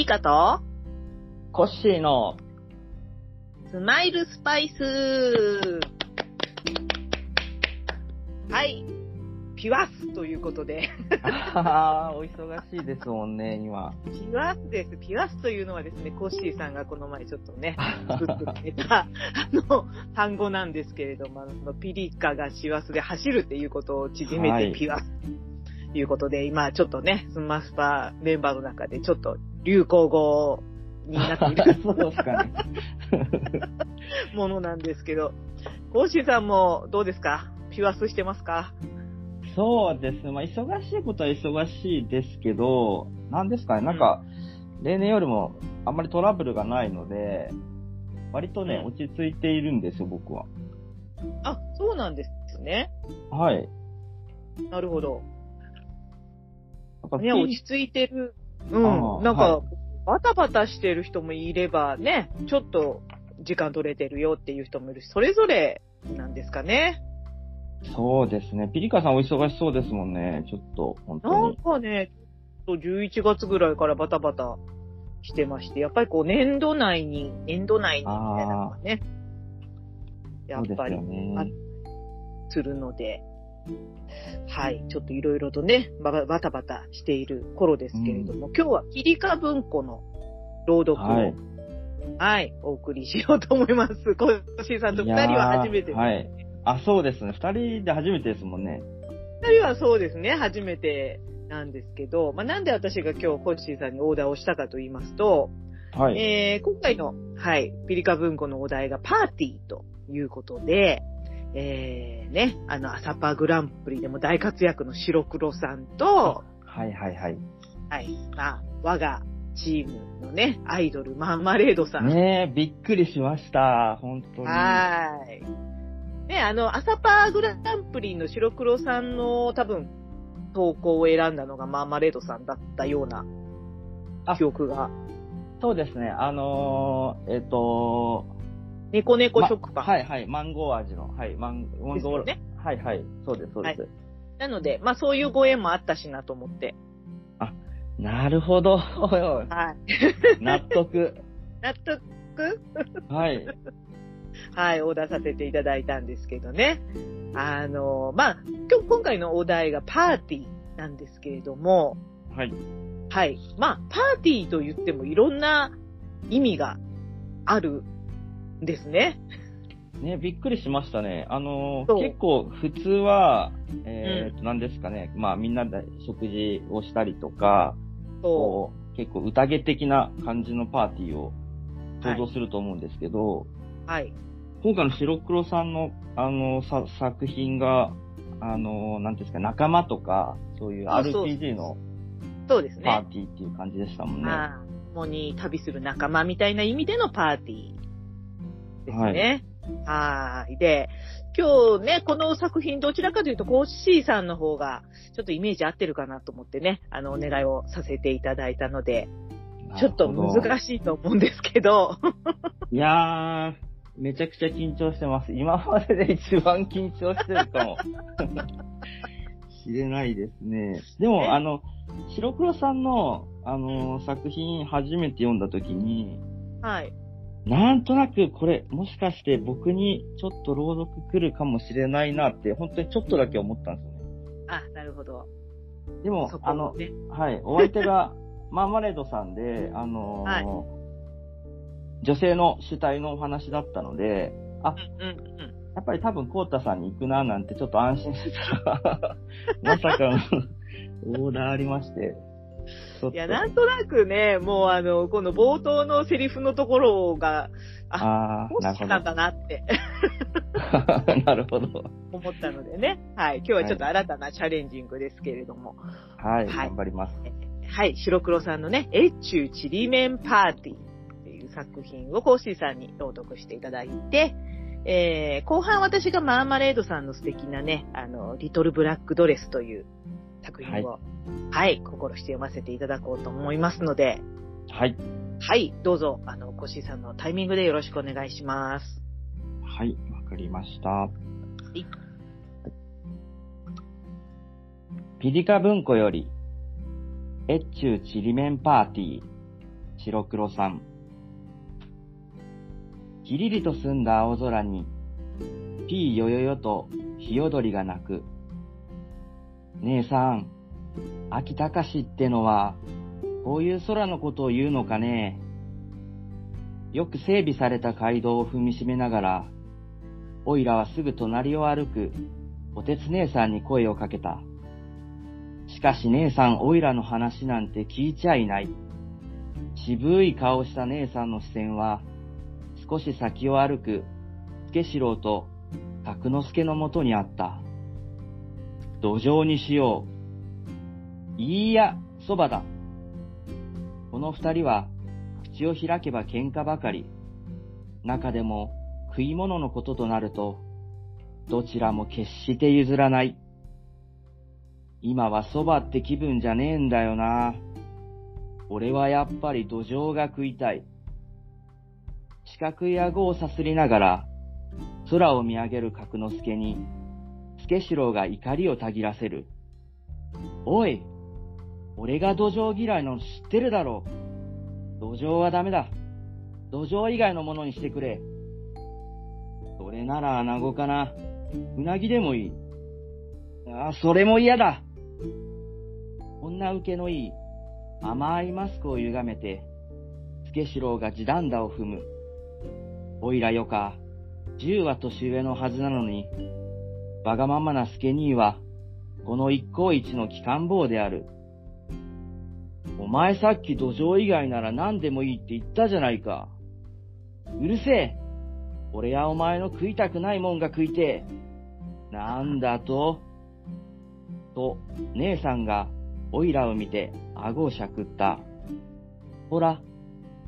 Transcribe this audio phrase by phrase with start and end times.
[0.00, 0.62] リーカと、
[1.52, 2.38] コッシーの、
[3.70, 4.82] スマイルスパイス。
[8.50, 8.82] はい。
[9.56, 10.88] ピュアスということで、
[11.52, 13.92] ああ、お忙しいですもんね、今。
[14.06, 14.96] ピュアスです。
[14.96, 17.76] ピュアスというのはですね、コッシーさんがこの前ちょっとね、
[18.08, 19.06] 作ってくれた、あ
[19.52, 25.04] の、単語なんですけれども、あのピリカが師走で走るっていうことを縮めはいてピュアス
[25.92, 30.62] ということで、今ちょっとね、スマスパメンバーの中でちょっと流行語
[31.06, 32.52] になっている そうですかね。
[34.34, 35.32] ものなんですけど、
[35.92, 37.50] コッシーさんもどうですか？
[37.70, 38.72] ピュアスしてますか？
[39.56, 40.26] そうです。
[40.26, 44.22] まあ、忙しいことは忙しいですけど、なんですかね、なんか、
[44.82, 47.50] 例年よりもあんまりトラブルがないので、
[48.32, 50.44] 割とね、うん落ち着いているんですよ、僕は。
[51.42, 52.90] あ、そうなんですね。
[53.30, 53.68] はい。
[54.70, 55.20] なるほど。
[57.20, 58.34] ね、落ち着いてる。
[58.70, 58.82] うん。
[59.22, 59.62] なんか、は
[60.06, 63.02] バタバタしてる人もいればね、ちょっと
[63.40, 65.82] 時間取れてるよっていう人もいるし、それぞれ
[66.16, 67.02] なんですかね。
[67.94, 68.68] そうですね。
[68.72, 71.56] ピリカさんお忙しそうですもんね、ちょっと、本当なんに。
[71.56, 72.10] かね、
[72.66, 74.56] ちょっと11月ぐらいからバタバタ
[75.22, 79.00] してまして、やっぱりこう年度内に、年度内にみたいなのがね、
[80.46, 81.34] やっぱりよね。
[81.38, 81.44] あ
[82.50, 83.22] するので、
[84.48, 90.02] はい、ちょっといろいろとね、バタバタしている頃ですけれども、今日はキリカ文庫の
[90.66, 91.14] 朗読を、は
[92.18, 93.94] はいい、お送りしようと思います。
[94.16, 96.30] コッシーさんと二人は初めてです、はい
[96.64, 97.32] あ、そうですね。
[97.32, 98.82] 二人で初めてですもんね。
[99.42, 105.50] 二人はそうですね、初めてなんですけど、まあ、なんで私が今日コッシーさんにオーダーをしたかと言いますと、
[105.92, 106.18] はい。
[106.18, 111.02] えー今回の、はい、ピリカ文庫のお題がパーティーということで、
[111.54, 117.38] えー、ね、あの、朝パーグランプリでも大活躍の白黒さんと、はいはいはい。
[117.88, 119.22] はい、まあ、我が
[119.56, 122.06] チームのね、アイドル、マンマレードさん。
[122.06, 123.98] ねえ、びっくりしました。
[124.00, 124.46] 本当に。
[124.46, 126.28] はーい。
[126.28, 129.90] ね、あの、朝パーグランプリの白黒さんの多分、
[130.54, 133.24] 投稿を選んだのがマーマレードさんだったような
[134.26, 134.90] あ記憶が。
[135.60, 136.08] そうですね。
[136.08, 138.26] あのー、えっ、と
[138.92, 139.84] 猫猫ま食パン。
[139.84, 140.26] はいはい。
[140.26, 141.08] マンゴー味の。
[141.08, 141.36] はい。
[141.36, 143.04] マンマンゴー、ですよねはいはい。
[143.24, 143.88] そうです、そうです。
[144.38, 146.74] なので、まあそういうご縁もあったしなと思って。
[148.00, 148.78] なるほど。
[148.78, 150.40] はい。
[150.42, 151.14] 納得。
[151.60, 152.02] 納得？
[153.08, 153.46] はい。
[154.54, 156.80] はい、オーダーさせていただいたんですけどね。
[157.34, 158.36] あの、まあ、
[158.70, 161.98] 今日、今回のお題がパーティーなんですけれども、
[162.34, 162.52] はい。
[163.10, 163.38] はい。
[163.58, 165.70] まあ、パーティーと言ってもいろんな
[166.30, 166.78] 意味が
[167.44, 167.99] あるん
[168.60, 169.18] ですね。
[170.00, 171.26] ね、びっくりしましたね。
[171.28, 173.52] あのー結構普通は、
[173.84, 175.12] えーと、なんですかね。
[175.14, 177.74] まあみんなで食事をしたりとか、
[178.22, 181.32] そこう、結構宴的な感じのパーティーを
[182.02, 183.46] 想像すると思うんですけど、
[183.86, 183.90] う。
[183.90, 184.12] はい。
[184.62, 187.92] 今回の白黒さんの、あの、さ作品が、
[188.40, 191.76] あの、なんですか、仲間とか、そういう RPG の
[192.48, 192.84] そうですね。
[192.84, 194.30] パーティーっていう感じでしたもんね。
[194.30, 197.79] ああ共に旅する仲間みたいな意味でのパーティー
[198.84, 199.44] ですね。
[199.86, 200.58] はーい。
[200.58, 200.88] で、
[201.36, 204.82] 今日ね、この作品どちらかというと、コッシーさんの方が、
[205.14, 209.08] ちょっとイメージ合ってるかなと思ってね、あの、お願いをさせていただいたので、
[209.78, 210.60] ちょっと難い。
[210.60, 211.96] しいと思うんですけど、
[212.72, 213.54] いやー、
[213.96, 215.32] めちゃくちゃ緊張してます。
[215.32, 217.76] 今までで一番緊張してるかも。
[219.62, 220.80] しれないですね。
[220.98, 221.08] でえ？
[221.08, 221.60] も、あの、
[222.16, 226.18] 白黒さんの、あの、作品初めて読んだ時に、
[226.62, 226.92] はい。
[227.50, 234.44] なんとなくこれ、もしかして僕にちょっと朗読来るかもしれないなって、本当にちょっとだけ思ったんですよね。
[234.46, 235.26] あ、なるほど。
[236.04, 236.76] でもそ、こあの。
[237.08, 238.12] はい、お相手が
[238.52, 240.40] マーマレードさんで、あのーは
[240.76, 240.80] い
[242.02, 244.32] 女性の主体のお話だったので、
[244.62, 245.74] あ、うんうんうん。
[245.74, 248.30] やっぱり多分コータさんに行くななんてちょっと安心して
[248.64, 249.16] たら、
[249.62, 252.16] まさかのオーダーありまして、
[253.12, 257.48] いや、なんとなくね、もうあの、この冒頭のセリフのところが、
[257.88, 259.04] あコあ、なるほどッシーなん。
[259.04, 259.64] だなって
[261.24, 261.84] なるほど。
[262.12, 262.98] 思ったのでね。
[263.16, 263.38] はい。
[263.38, 265.74] 今日はちょっと新たなチャレンジングですけれども。
[266.18, 267.14] はい、はい頑張ります。
[267.72, 267.96] はい。
[267.96, 274.34] 白黒さんのね、越中ちりめんパーティーっていう作品をコーシーさんに朗読していただいて、
[274.84, 279.86] えー、後半私がマーマレードさんの素敵なね、あの、リトルブラックドレスという
[280.42, 280.98] 作品を、
[281.50, 284.20] はい、心して読ませていただこうと思いますので、
[284.70, 284.96] はい。
[285.40, 289.02] はい、どうぞ、あの、コッシーさんのタイミングでよろしくお願いします。
[289.64, 291.08] はい、わかりました。
[291.74, 291.84] い
[295.18, 296.30] ピリカ文庫より、
[297.48, 299.22] 越中ちりめんパーティー、
[299.98, 300.80] 白黒さん。
[303.24, 304.86] きりりと澄んだ青空に、
[305.88, 306.88] ピーよよよと
[307.18, 308.22] 日踊りが鳴く。
[309.82, 310.46] 姉さん、
[311.30, 312.74] 秋高しってのは、
[313.44, 315.40] こういう空のことを言うのかね
[316.92, 319.44] よく整備された街道を踏みしめながら、
[320.44, 322.12] おいらはすぐ隣を歩く、
[322.74, 324.40] おてつ姉さんに声をかけた。
[325.68, 328.68] しかし姉さんおいらの話なんて聞いちゃいない。
[329.86, 332.02] 渋い顔した姉さんの視線は、
[332.88, 334.02] 少し先を歩く、
[334.68, 335.46] 助四郎と
[336.04, 337.60] 角之助のもとにあった。
[339.00, 340.04] 土壌にしよ
[341.38, 341.40] う。
[341.40, 342.62] いいや、そばだ。
[344.10, 344.88] この二人は、
[345.54, 347.06] 口を開けば喧嘩ばかり。
[348.04, 348.72] 中でも、
[349.10, 350.58] 食い物のこととなると、
[351.48, 353.36] どちらも決して譲らない。
[355.00, 357.54] 今はそばって気分じゃねえんだよな。
[358.68, 360.84] 俺はやっぱり土壌が食いたい。
[362.44, 364.24] 四角い顎をさすりながら、
[365.10, 366.76] 空を見上げる角之助に、
[367.70, 369.46] 助四郎が怒りをたぎらせる。
[370.66, 371.00] おい
[371.96, 374.02] 俺が土壌嫌いの知ってるだろ
[374.98, 375.00] う。
[375.00, 375.88] 土壌はダメだ。
[376.72, 378.20] 土壌以外のものにしてくれ。
[379.78, 381.12] それなら穴子かな。
[381.78, 382.52] うなぎでもいい。
[383.68, 384.82] ああ、それも嫌だ。
[386.42, 387.32] 女受けのいい
[388.02, 389.62] 甘いマスクを歪めて、
[390.46, 392.02] 助四郎が地団打を踏む。
[393.20, 393.94] おいらよか、
[394.58, 396.26] 十は年上のはずなのに、
[397.24, 398.56] わがままな助兄は、
[399.26, 401.26] この一向一の機関棒である。
[402.98, 406.48] お前さっき土壌以外なら何でもいいって言ったじゃないか。
[407.60, 408.16] うるせえ
[408.92, 411.24] 俺やお前の食いたくないもんが食いてえ。
[412.10, 413.20] なんだと？
[414.54, 414.78] と、
[415.14, 415.88] 姉さんが
[416.32, 418.40] オイラを見て顎をしゃくった。
[419.48, 419.80] ほら、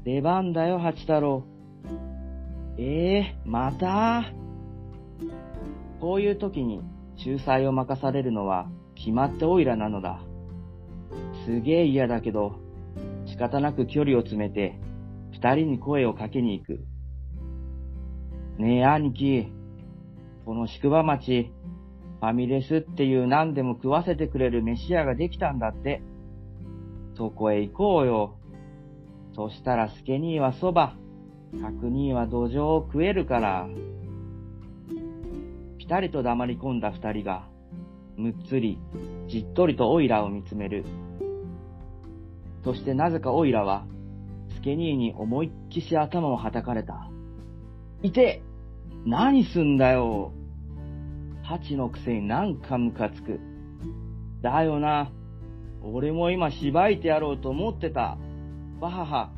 [0.05, 1.45] 出番だよ、八太郎。
[2.79, 4.42] ええー、また？
[6.03, 6.81] こういう時に
[7.25, 10.19] 仲裁を任されるのは決まってオイラなのだ。
[11.45, 12.57] すげえ嫌だけど、
[13.25, 14.81] 仕方なく距離を詰めて、
[15.31, 16.81] 二人に声をかけに行く。
[18.59, 19.53] ねえ、兄貴。
[20.45, 21.53] この宿場町、
[22.19, 26.03] ファミレスっていう何でも食わせてくれる飯屋ができたんだって。
[27.17, 28.41] そこへ行こうよ。
[29.37, 30.97] そしたらスケ兄はそば、
[31.61, 33.69] 角兄は土壌を食えるから。
[35.83, 37.49] ぴたりと黙り込んだ二人が、
[38.17, 38.79] むっつり、
[39.27, 40.85] じっとりとオイラを見つめる。
[42.63, 43.85] そしてなぜかオイラは、
[44.55, 47.11] スケ兄に思いっきし頭をはたかれた。
[48.01, 48.43] いて
[49.05, 50.33] 何すんだよ
[51.43, 53.41] ハチのくせになんかムカつく。
[54.41, 55.11] だよな。
[55.83, 58.17] 俺も今しばいてやろうと思ってた。
[58.81, 59.31] わはは。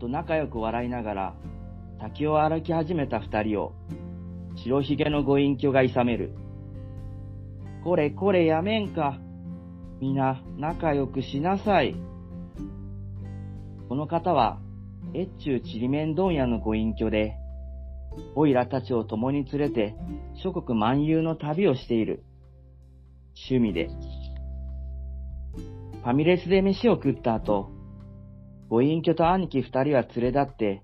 [0.00, 1.34] と仲良く笑いながら、
[2.00, 3.72] 滝を歩き始めた二人を、
[4.56, 6.32] 白ひげのご隠居がいさめる。
[7.84, 9.18] これこれやめんか。
[10.00, 11.94] みな仲良くしなさい。
[13.88, 14.58] この方は、
[15.14, 17.36] 越中ちりめん問屋のご隠居で、
[18.34, 19.94] オイラたちを共に連れて
[20.42, 22.24] 諸国漫遊の旅をしている。
[23.48, 23.88] 趣味で。
[26.02, 27.70] ファミレスで飯を食った後、
[28.68, 30.82] ご隠居と兄貴二人は連れ立って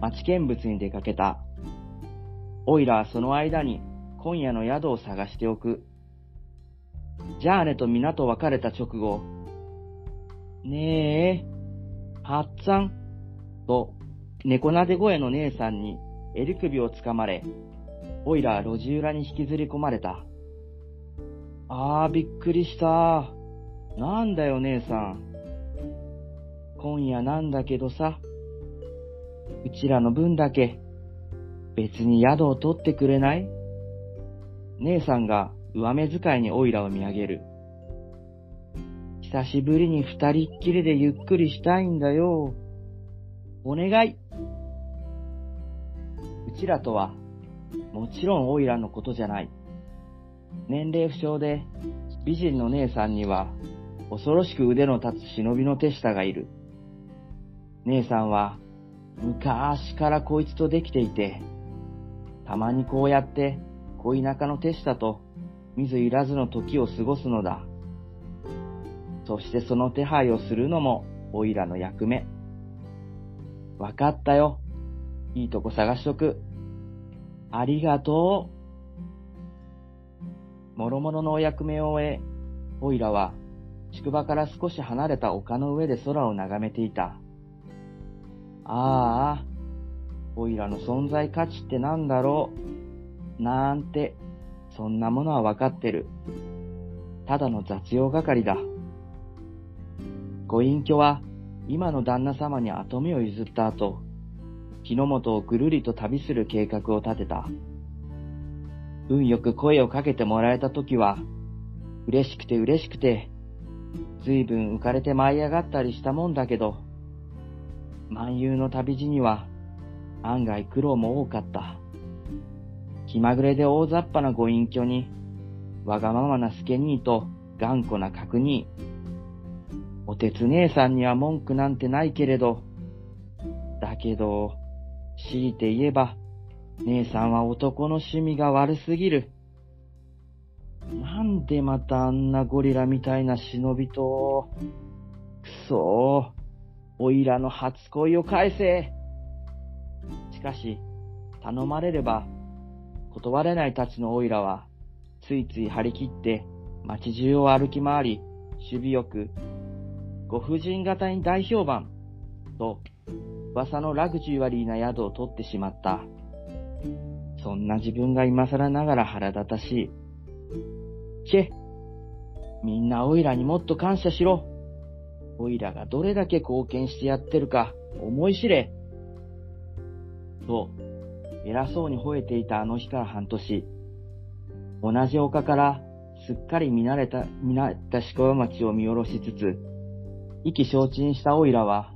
[0.00, 1.38] 町見物に出かけた。
[2.66, 3.80] オイラはその間に
[4.18, 5.82] 今夜の宿を探しておく。
[7.40, 9.22] じゃあねと皆と別れた直後、
[10.64, 11.44] ねえ、
[12.22, 12.92] はっつぁん、
[13.66, 13.94] と
[14.44, 15.98] 猫なで声の姉さんに
[16.34, 17.42] 襟首をつかまれ、
[18.24, 20.24] オイラは路地裏に引きずり込まれた。
[21.68, 23.30] あー、びっくりした。
[23.96, 25.22] なんだよ、姉さん。
[26.78, 28.18] 今夜なんだけどさ、
[29.64, 30.78] うちらの分だけ、
[31.80, 33.48] 別に宿を取ってくれない？
[34.80, 37.40] 姉さんが上目遣いにオイラを見上げる。
[39.22, 42.52] 久しぶりに二人っきりでゆっくりしたいんだよ。
[43.64, 44.16] お願い。
[46.54, 47.14] うちらとは、
[47.94, 49.48] もちろんオイラのことじゃない。
[50.68, 51.62] 年齢不詳で、
[52.26, 53.46] 美人の姉さんには、
[54.10, 56.46] 恐ろしく腕の立つ忍びの手下がいる。
[57.86, 58.58] 姉さんは、
[59.22, 61.40] 昔からこいつとできていて、
[62.50, 63.60] たまにこうやって、
[63.98, 65.20] 恋仲の手下と、
[65.76, 67.64] 見ずいらずの時を過ごすのだ。
[69.24, 72.26] そしてその手配をするのも、オイラの役目。
[73.78, 74.58] わかったよ。
[75.36, 76.42] いいとこ探しとく。
[77.52, 78.50] ありがと
[80.76, 80.76] う。
[80.76, 82.20] もろもろのお役目を終え、
[82.80, 83.32] オイラは
[83.92, 87.14] 宿場から少し離れた丘の上で空を眺めていた。
[88.64, 89.44] ああ、
[90.36, 92.50] おいらの存在価値ってなんだろ
[93.38, 93.42] う？
[93.42, 94.14] なんて、
[94.76, 96.06] そんなものはわかってる。
[97.26, 98.56] ただの雑用係だ。
[100.46, 101.22] ご隠居は、
[101.68, 104.00] 今の旦那様に跡目を譲った後、
[104.82, 107.46] 日の本をぐるりと旅する計画を立てた。
[109.08, 111.18] 運よく声をかけてもらえた時は、
[112.06, 113.28] 嬉しくて嬉しくて、
[114.24, 116.76] ずいぶん浮かれて舞い上がったりしたもんだけど、
[118.08, 119.46] 万有の旅路には
[120.22, 121.76] 案外苦労も多かった。
[123.06, 125.08] 気まぐれで大雑把なご隠居に、
[125.84, 127.26] わがままな助兄と
[127.58, 128.66] 頑固な角兄。
[130.06, 132.62] おてつ姉さんには文句なんてないけれど、
[133.80, 134.54] だけど、
[135.30, 136.16] 強いて言えば、
[136.86, 139.30] 姉さんは男の趣味が悪すぎる。
[140.92, 144.48] なんでまたあんなゴリラみたいな忍びと、
[145.42, 146.40] くそー、
[146.98, 148.99] おいらの初恋を返せ。
[150.40, 150.78] しかし、
[151.42, 152.26] 頼まれれば、
[153.12, 154.64] 断れないたちのおいらは、
[155.20, 156.46] ついつい張り切って
[156.82, 158.20] 街中を歩き回り、
[158.54, 159.28] 守備よく、
[160.28, 161.90] ご婦人方に大評判、
[162.58, 162.80] と、
[163.54, 166.00] 噂のラグジュアリーな宿を取ってしまった。
[167.42, 169.90] そんな自分が今更ながら腹立たしい。
[171.30, 171.50] け、
[172.64, 174.44] みんなおいらにもっと感謝しろ。
[175.38, 178.72] おいらがどれだけ貢献してやってるか思い知れ。
[180.50, 180.68] と、
[181.44, 183.64] 偉そうに吠えていたあの日から半年、
[184.82, 185.80] 同じ丘から
[186.26, 189.56] すっかり見慣れた、見慣れた宿場町を見下ろしつつ、
[190.42, 191.92] 意気消沈したおいらは、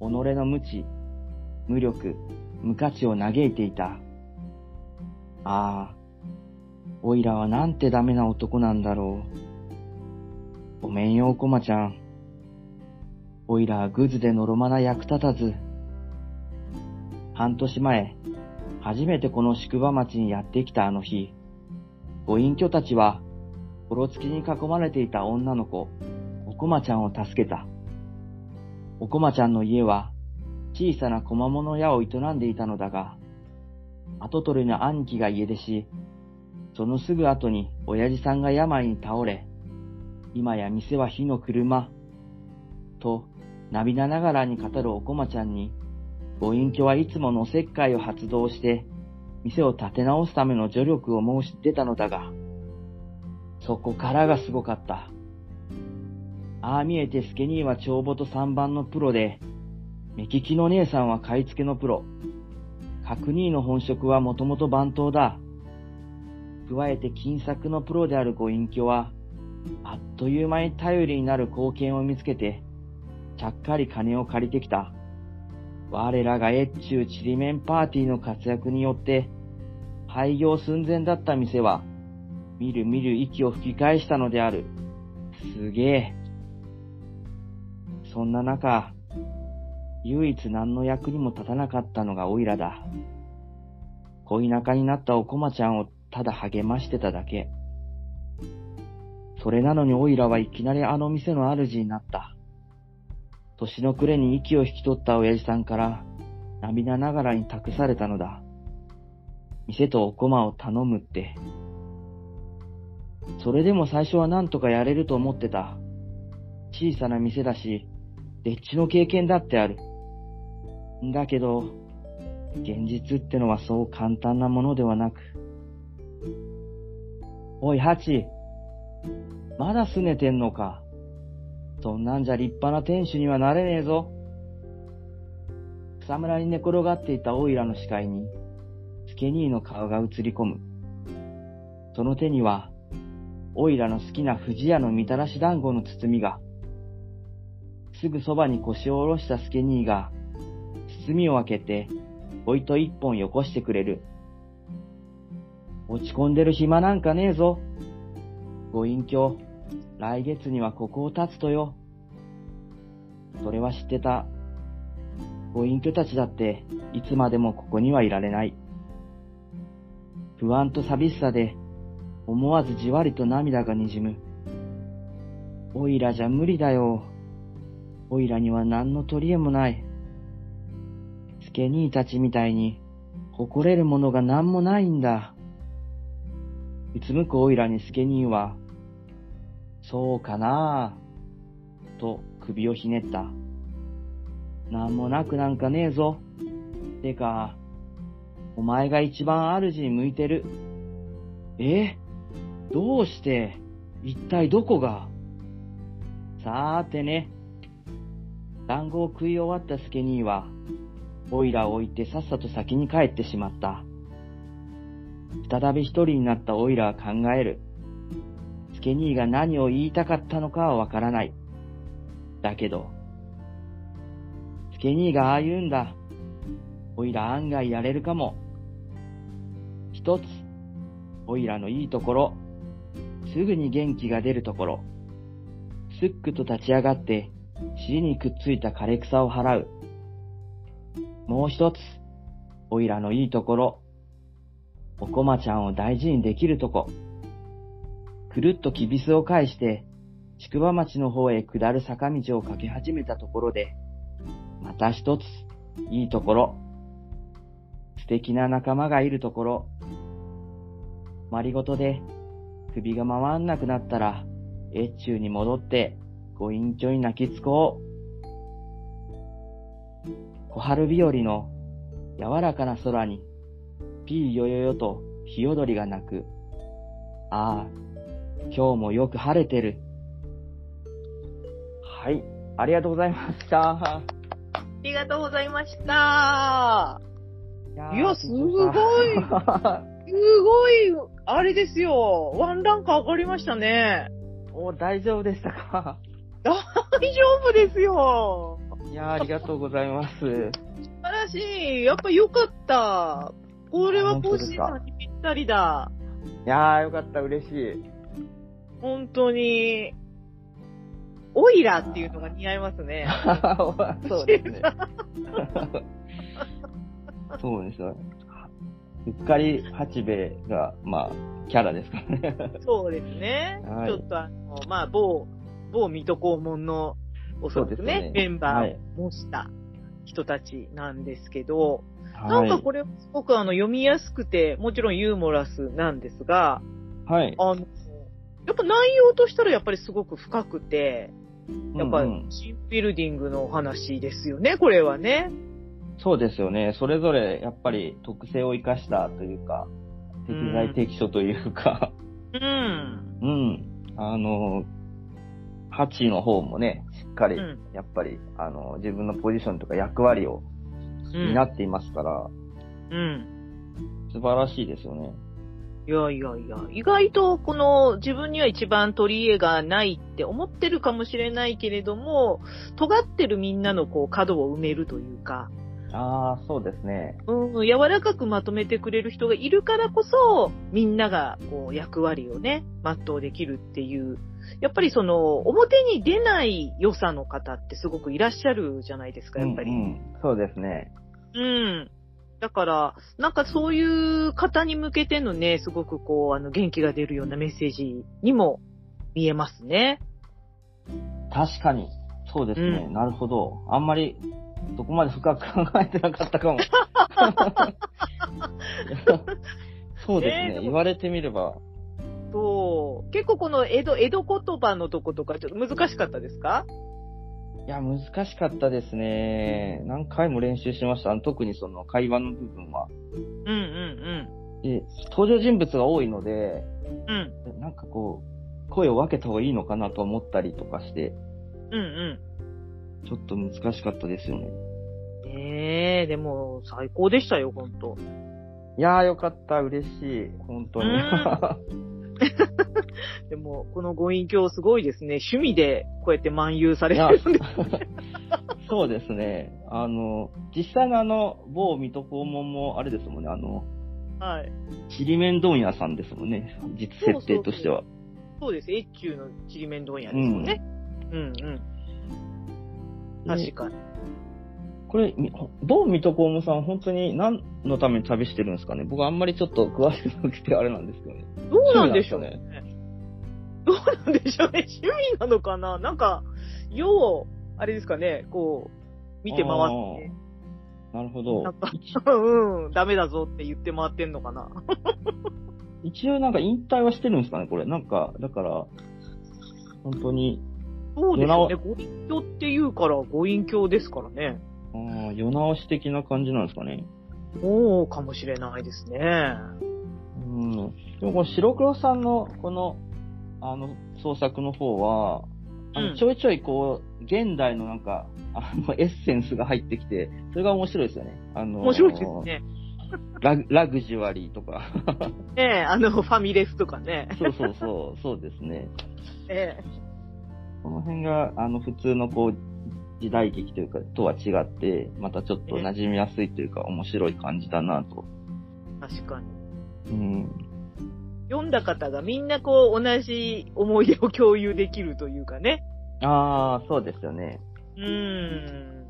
[0.00, 0.86] 己の無知、
[1.68, 2.16] 無力、
[2.62, 3.98] 無価値を嘆いていた。
[5.44, 5.94] ああ、
[7.02, 9.22] おいらはなんてダメな男なんだろ
[10.80, 10.82] う。
[10.82, 11.98] ごめんよ、おこまちゃん。
[13.48, 15.65] おいらはグズでのろまな役立たず。
[17.36, 18.16] 半年前、
[18.80, 21.34] 初めてこの宿場町にやってきたあの日、
[22.24, 23.20] ご隠居たちは、
[23.90, 25.90] ころつきに囲まれていた女の子、
[26.46, 27.66] おこまちゃんを助けた。
[29.00, 30.12] おこまちゃんの家は、
[30.72, 33.18] 小さな小間物屋を営んでいたのだが、
[34.18, 35.86] 後取りの兄貴が家出し、
[36.74, 39.46] そのすぐ後に親父さんが病に倒れ、
[40.32, 41.90] 今や店は火の車、
[42.98, 43.26] と
[43.70, 45.70] 涙ながらに語るおこまちゃんに、
[46.38, 48.84] ご隠居はいつものおせっかいを発動して、
[49.44, 52.30] 店を立て直すための助力を申し出たのだが、
[53.60, 55.10] そこからがすごかった。
[56.62, 59.40] ああ見えてスケニーは帳簿と三番のプロで、
[60.16, 62.04] 目利きの姉さんは買い付けのプロ、
[63.06, 65.38] 角兄の本職はもともと番頭だ。
[66.68, 69.12] 加えて金策のプロであるご隠居は、
[69.84, 72.62] あっという間に頼りになる貢献を見つけて、
[73.36, 74.92] ちゃっかり金を借りてきた。
[75.90, 79.28] 我らが越中ちりめんパーティーの活躍によって、
[80.08, 81.82] 廃業寸前だった店は、
[82.58, 84.64] みるみる息を吹き返したのである。
[85.54, 86.14] すげえ。
[88.12, 88.92] そんな中、
[90.04, 92.86] 唯一何の役にも立たなかったのがオイラだ。
[94.24, 97.48] 恋仲になったおこまちゃんをただ励ましてただけ。
[99.42, 102.35] それなのにオイラはいきなりあの店の主になった。
[103.56, 106.04] 年の暮れに息を引き取った親父さんから
[106.60, 108.42] 涙ながらに託されたのだ。
[109.66, 111.34] 店とお駒を頼むって。
[113.42, 115.76] それでも最初は何とかやれると思ってた。
[116.72, 117.88] 小さな店だし、
[118.44, 119.76] でっちの経験だってある。
[121.12, 121.64] だけど、
[122.62, 125.16] 現実ってのはそう簡単なものではなく。
[127.60, 128.26] おい、ハチ。
[129.58, 130.82] まだ拗ねてんのか。
[131.86, 134.10] そんなんじゃ立派な店主にはなれねえぞ。
[136.00, 138.26] 草むらに寝転がっていたオイラの視界に、
[139.06, 140.60] スケニーの顔が映り込む。
[141.94, 142.72] その手には、
[143.54, 146.40] オイラの好きな藤屋のみたらし団子の包みが、
[148.00, 150.10] すぐそばに腰を下ろしたスケニーが、
[151.06, 151.86] 包みを開けて、
[152.46, 154.02] おいと一本よこしてくれる。
[155.86, 157.60] 落ち込んでる暇なんかねえぞ。
[158.72, 159.38] ご隠居、
[159.98, 161.74] 来月にはここを立つとよ。
[163.42, 164.26] それは知ってた。
[165.54, 168.54] ご隠居たちだって、いつまでもここにはいられない。
[170.38, 171.54] 不安と寂しさで、
[172.26, 174.16] 思わずじわりと涙がにじむ。
[175.72, 177.04] おいらじゃ無理だよ。
[178.10, 179.82] おいらには何の取り柄もない。
[181.42, 182.82] スケ兄たちみたいに、
[183.32, 185.34] 誇れるものが何もないんだ。
[186.94, 188.56] うつむくおいらにスケ兄は、
[189.88, 193.26] そうかなぁ、と首をひねった。
[194.70, 196.18] なんもなくなんかねえぞ。
[197.02, 197.56] てか、
[198.56, 200.44] お前が一番主に向いてる。
[201.58, 201.96] え？
[202.72, 203.60] どうして？
[204.02, 205.08] 一体どこが？
[206.42, 207.30] さーてね。
[208.66, 210.48] 団子を食い終わった助兄は、
[211.30, 213.84] オイラを置いてさっさと先に帰ってしまった。
[215.48, 217.60] 再び一人になったオイラは考える。
[218.86, 221.34] 助兄が何を言いたかったのかはわからない。
[222.40, 222.86] だけど、
[224.74, 225.92] 助兄がああ言うんだ。
[226.96, 228.36] オイラ案外やれるかも。
[229.90, 230.22] 一つ、
[231.26, 232.36] オイラのいいところ、
[233.32, 234.80] すぐに元気が出るところ、
[235.98, 237.28] すっくと立ち上がって、
[237.88, 239.68] 尻にくっついた枯れ草を払う。
[241.26, 241.78] もう一つ、
[242.70, 243.80] オイラのいいところ、
[245.00, 246.88] おこまちゃんを大事にできるとこ。
[248.36, 249.82] くるっときびすを返して、
[250.36, 253.74] 宿場町の方へ下る坂道を駆け始めたところで、
[254.62, 255.22] また一つ、
[255.90, 256.54] いいところ。
[257.96, 259.68] 素敵な仲間がいるところ。
[261.30, 262.02] まりごとで、
[262.74, 264.26] 首が回んなくなったら、
[264.74, 265.96] 越中に戻って、
[266.34, 267.86] ご隠居に泣きつこう。
[270.50, 271.48] 小春日和の
[272.18, 273.22] 柔らかな空に、
[274.04, 276.26] ピーヨヨヨと日踊りが鳴く。
[277.30, 277.85] ああ、
[278.44, 279.78] 今日もよく晴れてる。
[281.82, 282.22] はい、
[282.56, 283.70] ありがとうございました。
[283.70, 284.02] あ
[284.82, 287.00] りがとうございました。
[287.74, 288.74] いやいやすごい
[290.08, 290.74] すごい、
[291.26, 292.32] あれですよ。
[292.36, 294.08] ワンランク上がりましたね。
[294.54, 295.98] お、大丈夫でしたか？
[296.44, 296.60] 大丈
[297.42, 298.60] 夫ですよ。
[298.90, 300.14] いやーありがとうございます。
[300.20, 300.52] 素晴
[301.02, 301.84] らしい。
[301.84, 303.32] やっぱ良かった。
[303.72, 305.90] これはコーシーさんにぴったりだ。
[306.44, 307.84] いやーよかった、嬉しい。
[308.80, 309.94] 本当に。
[311.38, 313.06] オイラっていうのが似合いますね。
[314.08, 314.62] そうですね。
[317.38, 317.94] そうですよ。
[319.06, 321.12] うっかり八兵衛が、まあ、
[321.48, 322.34] キャラですからね。
[322.60, 323.60] そうですね。
[323.64, 325.28] はいちょっとあの、まあ、某、
[325.72, 326.96] 某水戸黄門の、
[327.42, 329.50] おそらくそうですね、ねメンバはいーを模した
[330.06, 331.84] 人たちなんですけど、
[332.14, 336.62] はないんかこれ、すごくあの、読みやすくて、もちろんユーモラスなんですが、
[337.06, 337.34] はい。
[337.38, 337.66] あの、
[338.46, 341.10] やっぱ内容としたらやっぱりすごく深くて、
[341.74, 345.30] やっぱうんうんチームビルディングのお話ですよね、これはね。
[345.98, 346.74] そうですよね。
[346.78, 349.66] それぞれ、やっぱり特性を生かしたというか、
[350.26, 351.92] 適材適所というか、
[352.34, 353.18] うん。
[353.22, 353.84] うん。
[353.96, 354.64] あの、
[355.70, 360.42] ハチの方もね、しっかり、うんやっぱり、あの、自分のポジションとか役割を
[361.14, 361.28] うん。
[361.28, 362.30] 担っていますから、
[362.90, 363.26] うん。
[364.12, 365.12] 素晴らしいですよね。
[365.88, 372.40] いやいやいや、意外とこの自分には一番取り柄がないって思ってるかもしれないけれども、
[372.76, 375.48] 尖ってるみんなのこう角を埋めるというか、
[375.92, 377.16] ああ、そうですね。
[377.26, 384.18] うん、柔らかくまとめてくれる人がいるからこそ、みんながこう役割をね、全うできるっていう、
[384.60, 389.70] やっぱりその、表に出ない良さの方ってすごくいらっしゃるじゃないですか、やっぱり。
[389.70, 390.92] うんうんそうですね。
[391.34, 391.90] うん。
[392.40, 393.82] だから、なんかそうい
[394.28, 398.60] う方に向けてのね、すごくこう、あの、元気が出るようなメッセージにも
[399.14, 400.00] 見えますね。
[401.32, 401.88] 確かに。
[402.32, 402.84] そうですね。
[402.88, 403.62] うんなるほど。
[403.70, 404.16] あんまり、
[404.76, 406.58] そこまで深く考えてなかったかも。
[410.06, 410.48] そうですね。
[410.48, 411.54] ねえでも言われてみれば。
[412.32, 413.10] そう。
[413.12, 416.66] 結構この江戸、江戸言葉のとことかちょっと難しかったですか？
[417.66, 419.82] いや、難しかったですね。
[419.86, 421.14] 何回も練習しました。
[421.20, 422.86] 特にその会話の部分は。
[423.44, 426.64] うんうんで、登場人物が多いので、
[427.08, 427.32] うん。
[427.52, 427.60] うん。
[427.60, 428.22] なんかこ
[428.68, 431.12] う、声を分けた方がいいのかなと思ったりとかして、
[431.70, 433.06] うんうん。
[433.06, 434.48] ちょっと難しかったですよね。
[435.26, 437.96] ねえ、でも最高でしたよ、ほんと。
[438.78, 439.60] いやーよかった。
[439.60, 440.30] 嬉しい。
[440.46, 440.88] 本当に。
[443.30, 445.18] でも、このご隠居すごいですね。
[445.30, 447.38] 趣味でこうやって漫遊されてるんで。
[448.68, 449.52] そうですね。
[449.68, 453.30] あの、実際のあの、某水戸黄門もあれですもんね。
[453.30, 453.64] あの、
[454.18, 454.52] はい。
[454.88, 456.58] ちりめん問屋さんですもんね。
[456.78, 457.82] 実設定としては。
[458.40, 458.72] そうです。
[458.72, 460.60] 越中のちりめん問屋ですもんね。
[461.12, 461.60] うんうん。
[463.26, 463.74] 確かに。
[464.88, 468.84] これ、み某水戸黄門さん本当に何のために旅してるんですかね？
[468.84, 471.24] 僕あんまりちょっと詳しくなくてあれなんですけどね。
[471.50, 472.62] どうなんでしょう趣ね？
[473.64, 474.66] どうなんでしょうね？
[474.68, 475.78] 趣味なのかな？
[475.78, 476.22] なんか、
[476.70, 479.68] よう、あれですかね、こう、見て回っ
[479.98, 480.12] て、
[480.92, 481.54] なるほどなん。
[481.54, 481.70] か、
[482.14, 484.48] うん、ダメだぞって言って回ってんのかな？
[485.82, 487.64] 一応なんか引退はしてるんですかねこれ？
[487.66, 488.66] なんか、だから、
[489.82, 490.40] 本当に、
[490.94, 491.54] そうですよね。
[491.56, 494.40] ご隠居って言うから、ご隠居ですからね。
[495.08, 496.84] あ世直し的な感じなんですかね。
[497.40, 498.98] そうかもしれないですね。
[500.16, 500.52] うん。
[501.00, 502.76] でもこの白黒さんのこの、
[503.40, 505.24] あの、創作の方は、
[505.74, 511.12] あのうんちょいちょいこう、現代のなんか、あの、エッセンスが入ってきて、それが面白いですよね。
[511.34, 512.42] あの、面白いですね。
[513.20, 514.62] ラグラグジュアリーとか。
[515.36, 517.08] ねえ、あの、ファミレスとかね。
[517.18, 518.68] そうそうそう、そうですね。
[519.28, 519.86] ええ
[520.62, 522.36] この辺が、あの、普通のこう、
[523.00, 528.04] 時代劇というか、とは違って、またちょっと馴染みやすいというか、面白い感じだなと。
[528.80, 529.26] 確かに。
[529.90, 530.30] うん。
[531.28, 535.62] 読んだ方がみんなこう、同じ思い出を共有できるというかね。
[536.02, 537.40] ああ、そうですよね。
[537.76, 538.86] うーん。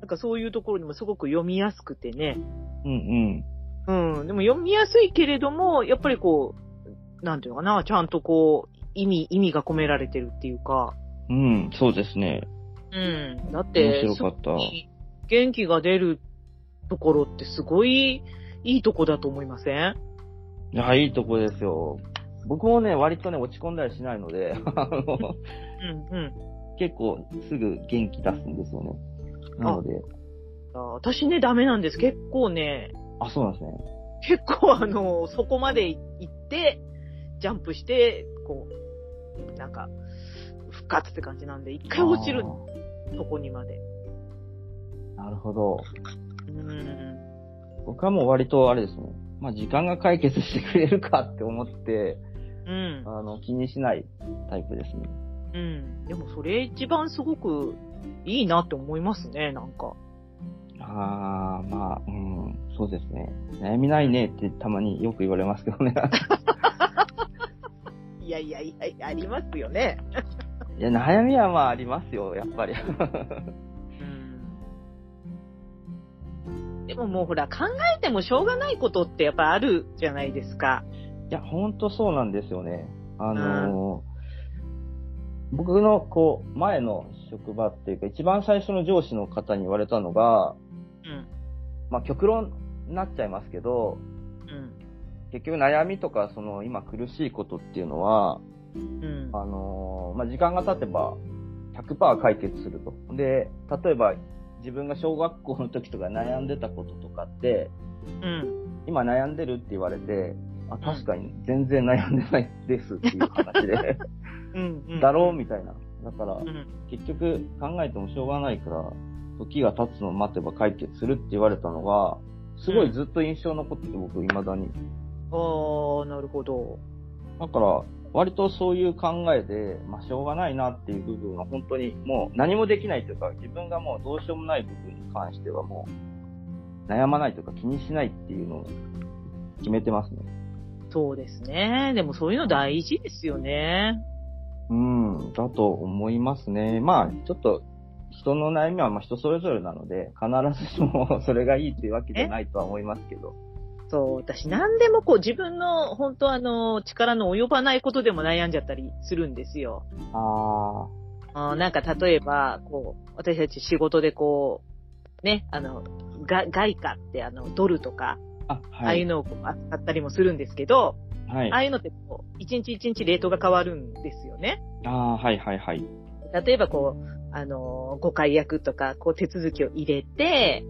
[0.00, 2.36] なんかそういうところにもすごく読みやすくてね。
[2.84, 3.44] うん
[3.86, 4.18] うん。
[4.18, 4.26] うん。
[4.26, 6.54] でも読みやすいけれども、やっぱりこ
[7.20, 10.94] う、なんていうのかな、ちゃんとこう、意味、意味が込められてるっていうか。
[11.28, 12.42] うん、そうですね。
[12.92, 13.52] うん。
[13.52, 14.50] だって、面白かった
[15.28, 16.20] 元気が出る
[16.90, 18.22] ところってすごい
[18.64, 19.96] いいとこだと思いません？
[20.72, 21.98] いや、いいとこですよ。
[22.46, 25.02] 僕もね、割とね、落ち込んだりしないので、 あの
[26.10, 26.32] うんうん。
[26.78, 28.90] 結構すぐ元気出すんですよね。
[29.58, 30.00] なので、
[30.74, 31.98] あ私ね、ダメなんです。
[31.98, 33.72] 結構ね、あ、そうなんですね。
[34.28, 36.80] 結構あの、そこまで行って、
[37.40, 38.66] ジャンプして、こ
[39.54, 39.88] う、なんか、
[40.70, 42.48] 復活って感じなんで、一回落ちるあ
[43.16, 43.78] そこにまで。
[45.16, 45.78] ーなるほど。
[46.48, 47.16] うん。
[47.86, 49.02] 僕はもう割とあれですね。
[49.40, 52.18] まあ時間が解決してくれるかって思って、
[52.66, 53.02] うん。
[53.06, 54.04] あの、気にしない
[54.48, 55.08] タイプですね。
[55.54, 56.06] うん。
[56.06, 57.74] でもそれ一番すごく
[58.24, 59.94] いいなって思いますね、なんか。
[60.80, 63.32] ああ、まあ、うん、そうですね。
[63.60, 65.94] 悩みないねってたまによく言われますけどね。
[68.32, 69.98] いやいやいやいや、ありますよね。
[70.78, 72.72] いや、悩みはまあありますよ、やっぱり。
[76.48, 76.86] うん。
[76.86, 77.66] でももうほら、考
[77.98, 80.82] えてもしょうがないことってやっぱあるじゃないですか。
[81.28, 82.88] いや、ほんとそうなんですよね。
[83.18, 84.12] あのー
[85.54, 90.56] 僕の、こう、前の職場っていうか、一番最初の上司の方に言われたのが、
[91.04, 91.28] うん。
[91.90, 92.54] まあ、極論
[92.88, 93.98] になっちゃいますけど、
[94.48, 94.81] うん。
[95.32, 98.40] 結局悩みとか、その、今苦しいことっていうのは、
[98.74, 99.30] うん。
[99.32, 101.16] あのーまあ、時間が経てば、
[101.74, 102.94] 100%解決すると。
[103.14, 103.50] で、
[103.82, 104.14] 例えば、
[104.58, 107.70] 自分が小学校の時とか悩んでたこととかって、
[108.22, 108.84] うん。
[108.86, 110.36] 今悩んでるって言われて、
[110.68, 113.98] あ、確かに全然悩んでないですっていう話で、
[114.54, 114.84] うん。
[114.88, 115.00] うん。
[115.00, 115.74] だろうみたいな。
[116.04, 116.66] だからう、ん。
[116.90, 118.84] 結局考えてもしょうがないから、
[119.38, 122.18] 時が経つのを待てば解決するって言われたのが、
[122.58, 124.68] すごいずっと印象残ってて僕未だに。
[125.32, 126.78] ああ、なるほど。
[127.40, 135.86] だから、割とそういう考えで、まあしょうがないなっていう部分は本当にもう何もできないというか、自分がもうどうしようもない部分に関してはも
[136.88, 138.66] う、悩まないというか気にしないっていうのを
[139.58, 140.18] 決めてますね。
[140.90, 141.92] そうですね。
[141.94, 143.98] でもそういうの大事ですよね。
[144.68, 146.80] うん、だと思いますね。
[146.80, 147.62] まあ、ちょっと、
[148.10, 153.32] 人の悩みはまあ人それぞれなので、必ずしもそれがいいっていうわけじゃないとは思いますけど。
[153.92, 159.84] そう、私何でもこう自分の本当あの力の及ばないことでも悩んじゃったりするんですよ。
[160.14, 160.88] あ
[161.34, 164.62] あーなんか例えば、こう、私たち仕事でこ
[165.22, 165.82] う、ね、あの、
[166.26, 168.54] が外貨ってあの、ドルとか、あ。
[168.54, 169.06] あ、ああはいいう。
[169.06, 170.96] のをこう扱ったりもするんですけど、
[171.28, 171.52] はい。
[171.52, 174.62] ああいうのってこう、一日一日レートが変わるんですよね。
[174.86, 175.84] ああ、はいはいはい。
[176.46, 180.64] 例えばこう、あの、ご解約とか、こう手続きを入れて、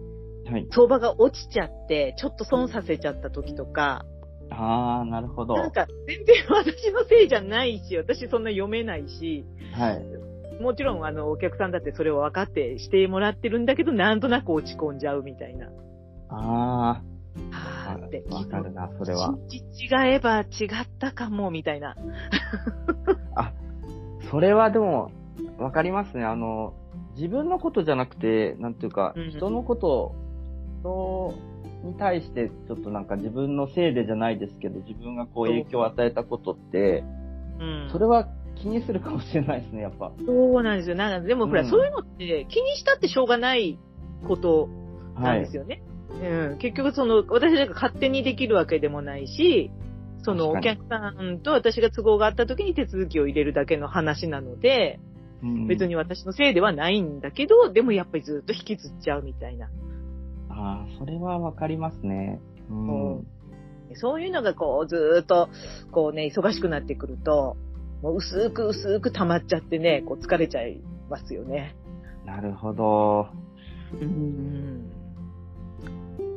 [0.45, 0.67] はい。
[0.71, 4.05] 相場が落ちちゃって、ちょっと損させちゃった時とか、
[4.49, 5.55] ああ、なるほど。
[5.55, 10.61] なんか全然私のせいじゃないし、私そんな読めないし、はい。
[10.61, 15.67] もちろんあの、お客さんだってそれを分かってしてもらってるんだけど、なんとなく落ち込んじゃうみたいな。
[16.29, 17.03] ああ、
[17.51, 18.23] はーって。
[18.29, 19.35] わかるな、それは。
[19.51, 20.47] 違えば違っ
[20.99, 21.95] たかも、みたいな。
[23.35, 23.53] あ、
[24.29, 25.11] それはでも、
[25.57, 26.23] わかりますね。
[26.23, 26.73] あの、
[27.15, 30.15] 自分のことじゃなくて、なんていうか、うん人のこと、
[30.83, 31.33] 人
[31.83, 37.03] に対して、ちょっとなんか自分のせいでじゃないですけど、自分がこう影響を与えたことって、
[37.59, 37.89] うん。
[37.91, 40.11] それは気にするかもしれないですね、やっぱ。
[40.25, 40.95] そうなんですよ。
[40.95, 43.79] なんか、でもほら、うんそういうのって気にしたってしょうがない
[44.27, 44.69] こと
[45.15, 45.57] なはいんです。
[45.57, 45.81] よね。
[46.21, 46.57] うん。
[46.59, 49.71] 結局その、私が勝手にできるわけでもないし、
[50.23, 54.99] そのお客さんと私が都合があった時に手続きを入れるだけの話なので、
[55.43, 59.67] うん別に私のせいではないんだけど、でもやっぱりずっと引きずっちゃうみたいな。
[60.55, 62.39] ああ、それはわかりますね。
[62.69, 63.15] うん。
[63.17, 63.27] うん
[63.95, 65.49] そういうのがこう、ずーっと、
[65.91, 67.57] こうね、忙しくなってくると、
[68.01, 71.75] もう薄く薄く溜まっちゃってね、こう疲れちゃいますよね。
[72.25, 73.27] なるほど。
[73.93, 74.89] うん。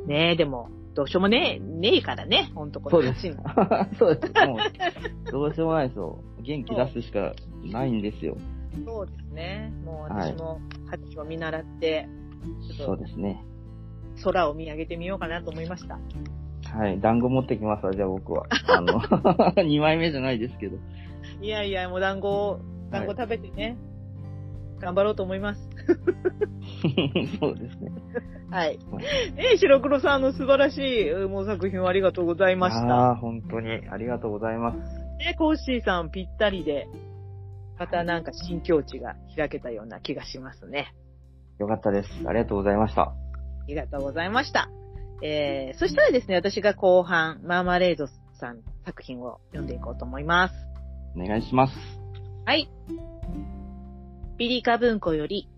[0.06, 3.88] ねえ、でも、どうしようもねえ、ねえからね、ほんとこのそうです8の。
[3.98, 4.46] そうです。
[4.46, 6.18] もう、どうしようもないですよ。
[6.42, 7.32] 元気出すしか
[7.64, 8.36] ないんですよ。
[8.84, 9.72] そうですね。
[9.84, 12.08] もうはい私も8を見習って、
[12.78, 13.42] そうっですね。
[14.16, 15.98] と空を見上げてみようかなと思いました。
[16.76, 17.00] はい。
[17.00, 18.46] 団子持ってきますわ、じゃあ僕は。
[18.68, 19.00] あの、
[19.56, 20.76] 2枚目じゃないですけど。
[21.40, 23.76] いやいや、もう団子を、団子食べてね、
[24.80, 25.68] 頑張ろうと思います。
[27.40, 27.90] そうですね。
[28.50, 28.78] はい。
[29.36, 32.86] え、白黒さんの素晴らしい、うんもう作品をありがとうございました。
[32.86, 34.78] ああ、本当にありがとうございます。
[35.18, 36.88] ね、コッシーさんぴったりで、
[37.78, 40.94] またなんか新境地が開けたような気がしますね。
[41.58, 42.08] よかったです。
[42.26, 43.14] ありがとうございました。
[43.66, 44.70] ありがとうございました。
[45.22, 48.06] えー、そしたらですね、私が後半、マーマレード
[48.38, 50.54] さん作品を読んでいこうと思います。
[51.16, 51.72] お願いします。
[52.44, 52.70] はい。
[54.38, 55.48] ピリカ文庫より、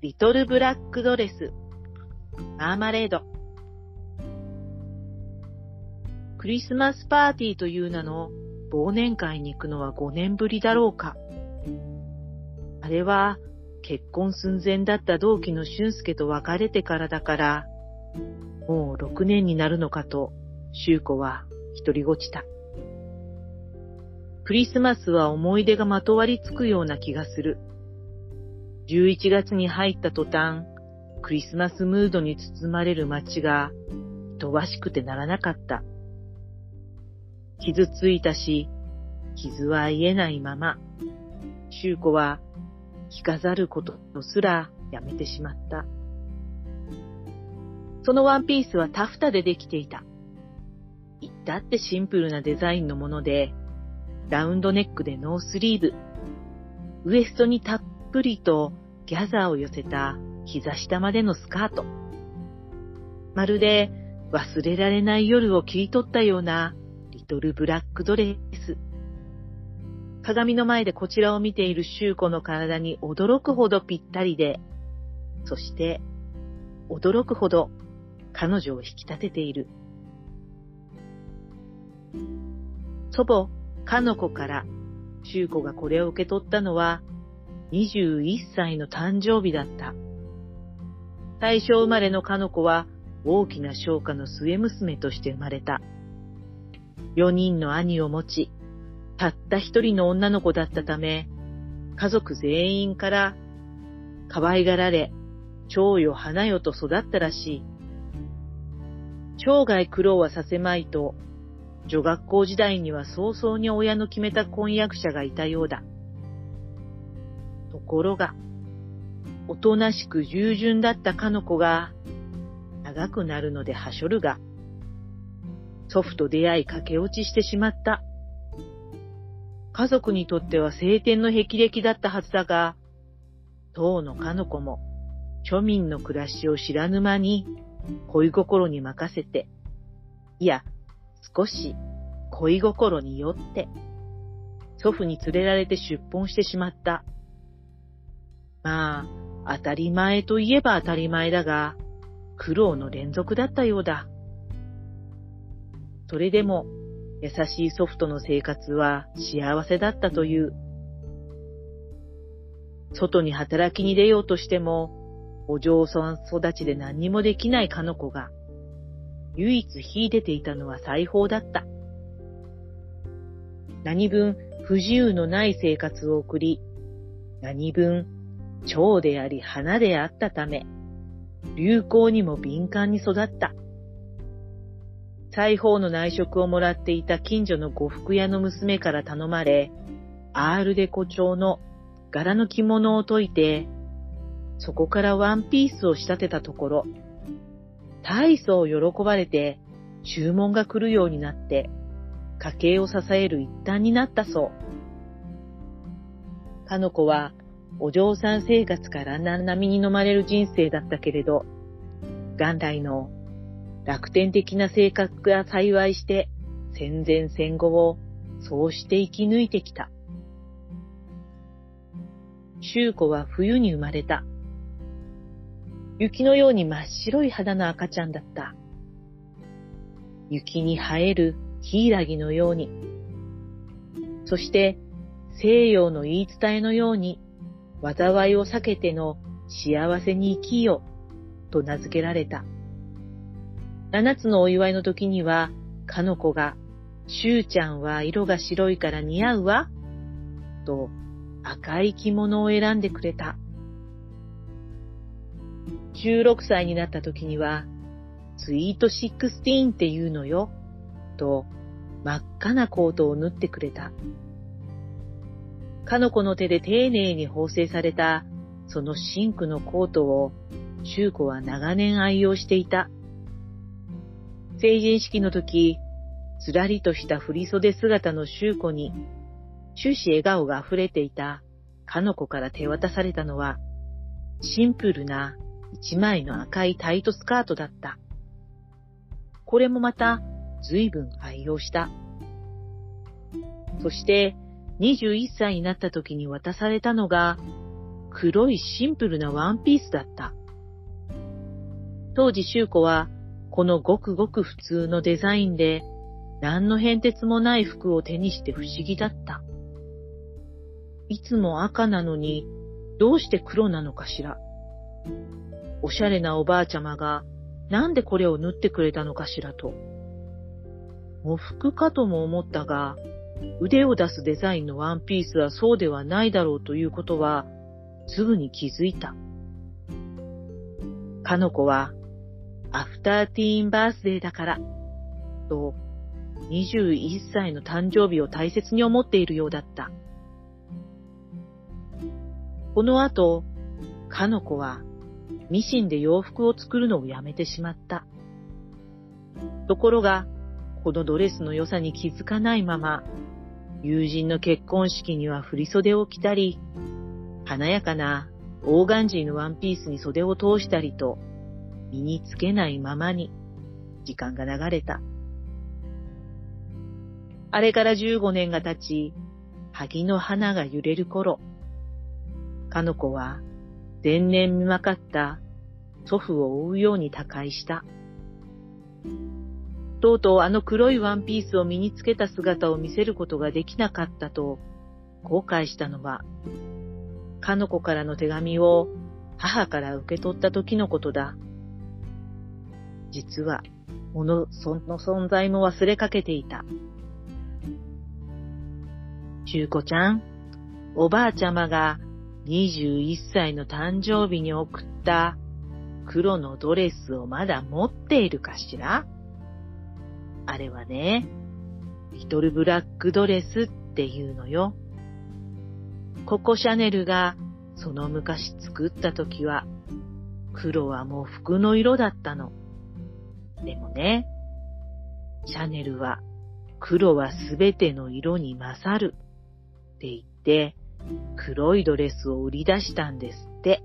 [0.00, 1.52] リトルブラックドレス、
[2.56, 3.22] マーマレード。
[6.38, 8.30] クリスマスパーティーという名の
[8.72, 11.16] 忘年会に行くのは5年ぶりだろうか。
[12.80, 13.36] あれは
[13.82, 17.66] 結婚寸前だった同期の俊介と別れてからだから、
[18.68, 20.32] もう6年になるのかと、
[20.72, 21.44] 修子は
[21.84, 22.44] 独りごちた。
[24.44, 27.58] クリスマスは思い出がまとわりつくような気がする。
[28.88, 30.64] 11月に入った途端、
[31.22, 33.70] クリスマスムードに包まれる街が、
[34.42, 35.82] 愛わしくてならなかった。
[37.60, 38.68] 傷ついたし、
[39.36, 40.78] 傷は癒えないまま、
[41.70, 42.40] 修子は
[43.10, 45.84] 着飾ることすらやめてしまった。
[48.02, 50.04] そのワンピースはタフタでできていた。
[51.20, 53.52] 至ってシンプルなデザインのもので、
[54.30, 55.92] ラウンドネックでノースリーブ、
[57.04, 58.72] ウエストにたっぷりと
[59.06, 61.84] ギャザーを寄せた膝下までのスカート。
[63.34, 63.90] まるで
[64.32, 66.74] 忘れられない夜を切り取ったような
[67.10, 68.89] little black dress。
[70.22, 74.60] 鏡の前でこちらを見ているシュー子の体に驚くほどぴったりで、
[75.44, 76.00] そして
[76.90, 77.70] 驚くほど
[78.32, 79.68] 彼女を引き立てている。
[83.12, 83.48] 祖母、
[83.84, 84.64] かの子から、
[85.24, 87.02] シュー子がこれを受け取ったのは、
[87.72, 89.94] 21歳の誕生日だった。
[91.40, 92.86] 大正生まれのかの子は、
[93.24, 95.80] 大きな商家の末娘として生まれた。
[97.16, 98.50] 4人の兄を持ち、
[99.20, 101.28] たった一人の女の子だったため、
[101.96, 103.36] 家族全員から
[104.30, 105.12] 可愛がられ、
[105.68, 107.62] 蝶よ花よと育ったらしい。
[109.36, 111.14] 生涯苦労はさせまいと、
[111.86, 115.82] 女学校時代には早々に親の決めた婚約者がいたようだ。
[117.72, 118.34] ところが、
[119.48, 121.92] おとなしく従順だったかの子が、
[122.84, 124.38] 長くなるのではしょるが、
[125.88, 128.02] 祖父と出会い駆け落ちしてしまった。
[129.80, 132.76] 家族にとっては晴天の霹靂だったはずだが、
[133.72, 134.78] 当のかの子も、
[135.50, 137.46] 庶民の暮らしを知らぬ間に、
[138.08, 139.48] 恋心に任せて、
[140.38, 140.64] いや、
[141.34, 141.74] 少し
[142.30, 143.68] 恋心によって、
[144.76, 147.02] 祖父に連れられて出奔してしまった。
[148.62, 149.06] ま
[149.46, 151.74] あ、当たり前といえば当たり前だが、
[152.36, 154.06] 苦労の連続だったようだ。
[156.10, 156.66] それでも、
[157.22, 160.52] 優しい祖父との生活は幸せだったという。
[162.92, 168.30] 外に働きに出ようとしても、お嬢さん育ちで何にもできないかの子が、
[169.36, 171.64] 唯一秀でていたのは裁縫だった。
[173.84, 176.60] 何分不自由のない生活を送り、
[177.40, 178.06] 何分
[178.66, 180.66] 蝶であり花であったため、
[181.56, 183.54] 流行にも敏感に育った。
[185.32, 189.70] 裁縫の内職をもらっていた近所の呉服屋の娘から頼まれ、
[190.32, 191.60] アールデコ調の
[192.10, 193.68] 柄の着物を解いて、
[194.58, 196.84] そこからワンピースを仕立てたところ、
[198.02, 199.60] 大層喜ばれて
[200.02, 201.70] 注文が来るようになって、
[202.38, 204.50] 家計を支える一端になったそ
[206.64, 206.68] う。
[206.68, 207.32] かの子は
[207.78, 211.44] お嬢さん生活から波に飲まれる人生だったけれど、
[212.36, 213.10] 元来の
[213.90, 216.28] 楽天的な性格が幸いして
[216.74, 217.98] 戦前戦後を
[218.38, 219.90] そうして生き抜いてきた。
[222.60, 224.22] 周子は冬に生まれた。
[225.98, 228.54] 雪のように真っ白い肌の赤ちゃんだった。
[230.30, 232.70] 雪に生えるヒイラギのように、
[234.24, 234.78] そして
[235.42, 237.18] 西洋の言い伝えのように、
[237.82, 239.16] 災いを避けての
[239.48, 240.80] 幸せに生きよ
[241.50, 242.44] と名付けられた。
[243.92, 245.50] 七つのお祝いの時には、
[245.86, 246.56] かの子が、
[247.06, 249.68] しゅうちゃんは色が白いから似合うわ、
[250.64, 250.90] と
[251.42, 253.36] 赤い着物を選んでくれた。
[256.04, 257.64] 16歳になった時には、
[258.36, 260.50] sweet sixteen って言うのよ、
[261.16, 261.44] と
[262.04, 263.92] 真っ赤なコートを縫ってくれた。
[265.84, 268.24] かの子の手で丁寧に縫製された
[268.70, 270.32] そのシンクのコートを、
[270.84, 272.88] 周子は長年愛用していた。
[274.60, 275.78] 成人式の時、
[276.44, 278.92] つらりとした振り袖姿の周子に、
[279.74, 281.42] 終始笑顔が溢れていた
[281.86, 283.56] かの子から手渡されたのは、
[284.42, 285.34] シンプルな
[285.72, 287.98] 一枚の赤いタイトスカートだった。
[289.46, 290.20] これもまた
[290.68, 291.88] 随分愛用した。
[293.82, 294.36] そして
[294.80, 297.38] 21歳になった時に渡されたのが
[298.10, 300.34] 黒いシンプルなワンピースだった。
[302.14, 303.08] 当時修子は
[303.50, 305.82] このごくごく普通のデザインで
[306.40, 309.42] 何の変哲もない服を手にして不思議だった。
[311.08, 312.46] いつも赤なのに
[312.98, 314.38] どうして黒なのかしら。
[315.82, 317.24] おしゃれなおばあちゃまが
[317.70, 319.72] なんでこれを縫ってくれたのかしらと。
[321.24, 322.96] 喪服かとも思ったが、
[323.60, 327.46] 腕を出すデザインのワンピースはそうではないだろうということは
[328.06, 329.14] すぐに気づいた。
[331.22, 331.92] かの子は、
[332.72, 334.58] アフターティーンバースデーだから、
[335.48, 335.74] と、
[336.50, 339.90] 21歳の誕生日を大切に思っているようだった。
[342.74, 343.44] この後、
[344.08, 344.80] かの子は、
[345.50, 348.06] ミシンで洋服を作るのをやめてしまった。
[349.66, 350.26] ところが、
[350.84, 353.02] このドレスの良さに気づかないまま、
[353.82, 356.58] 友人の結婚式には振袖を着たり、
[357.44, 358.28] 華やかな
[358.62, 361.18] オーガンジーのワンピースに袖を通したりと、
[361.90, 363.30] 身につけないままに
[364.04, 365.00] 時間が流れた。
[367.50, 369.12] あれから15年が経ち、
[369.72, 371.40] 萩の花が揺れる頃、
[372.70, 373.40] かの子は
[374.02, 375.40] 前年見まかった
[376.06, 377.84] 祖父を追うように他界した。
[380.00, 384.58] とうとうあの黒いワンピースを身につけた姿を見せることができなかったと
[385.22, 386.22] 後悔したのは
[387.42, 388.88] かの子からの手紙を
[389.36, 391.34] 母から受け取った時のことだ。
[393.10, 393.62] 実は、
[394.12, 396.64] もの、その存在も忘れかけていた。
[399.46, 400.22] しゅうこちゃん、
[400.94, 401.98] おばあちゃまが
[402.46, 405.36] 21歳の誕生日に送った
[406.06, 409.06] 黒のドレスをまだ持っているかしら？
[410.46, 411.28] あれはね、
[412.12, 414.74] リトルブラックドレスっていうのよ。
[416.26, 417.36] ココシャネルが
[417.76, 419.64] その昔作った時は
[420.52, 422.52] 黒はもう服の色だったの。
[423.64, 424.26] でもね、
[425.46, 426.20] シャネルは
[426.78, 429.14] 黒はすべての色に勝る
[429.96, 430.74] って言って
[431.36, 433.82] 黒いドレスを売り出したんですって。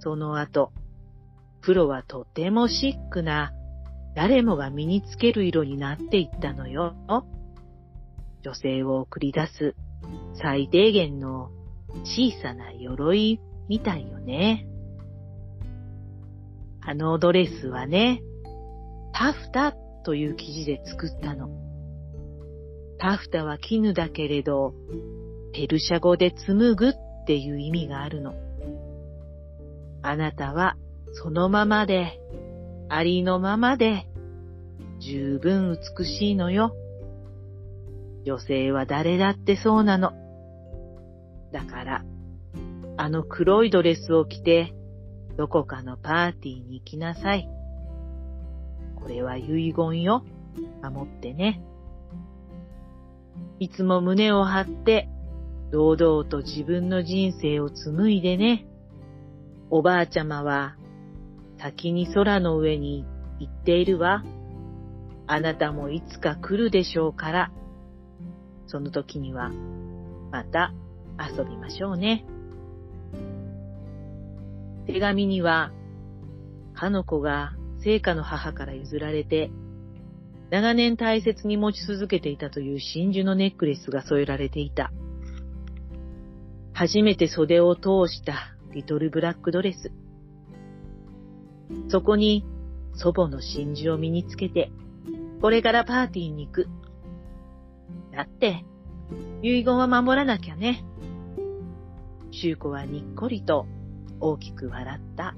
[0.00, 0.72] その後、
[1.60, 3.52] 黒はとてもシックな
[4.14, 6.94] 誰もが身につける色になっていったのよ。
[8.42, 9.74] 女性を送り出す
[10.40, 11.50] 最低限の
[12.04, 14.66] 小さな鎧みたいよね。
[16.82, 18.22] あのドレスはね、
[19.12, 21.50] タフタという生地で作ったの。
[22.98, 24.74] タフタは絹だけれど、
[25.52, 26.92] ペルシャ語で紡ぐっ
[27.26, 28.34] ていう意味があるの。
[30.02, 30.76] あなたは
[31.12, 32.20] そのままで、
[32.88, 34.06] ありのままで、
[35.00, 36.74] 十分美しいのよ。
[38.24, 40.12] 女性は誰だってそうなの。
[41.52, 42.04] だから、
[42.96, 44.74] あの黒いドレスを着て、
[45.36, 47.48] どこかのパーティーに行きなさい。
[48.96, 50.24] これは遺言よ。
[50.82, 51.62] 守ってね。
[53.58, 55.08] いつも胸を張って、
[55.70, 58.66] 堂々と自分の人生を紡いでね。
[59.70, 60.76] おばあちゃまは、
[61.58, 63.04] 先に空の上に
[63.38, 64.24] 行っているわ。
[65.26, 67.52] あなたもいつか来るでしょうから。
[68.66, 69.50] その時には、
[70.30, 70.72] また
[71.18, 72.24] 遊びましょうね。
[74.92, 75.70] 手紙には、
[76.74, 79.52] かの子が聖火の母から譲られて、
[80.50, 84.90] 長年大切に持ち続けていたという真珠のネックレスが添えられていた。
[86.72, 89.92] 初めて袖を通したリトルブラックドレス。
[91.88, 92.44] そこに
[92.94, 94.72] 祖母の真珠を身につけて、
[95.40, 96.68] これからパーティーに行く。
[98.12, 98.64] だって、
[99.42, 100.84] 遺言は守らなきゃね。
[102.32, 103.66] シュウコはにっこりと
[104.20, 105.34] 大きく笑った。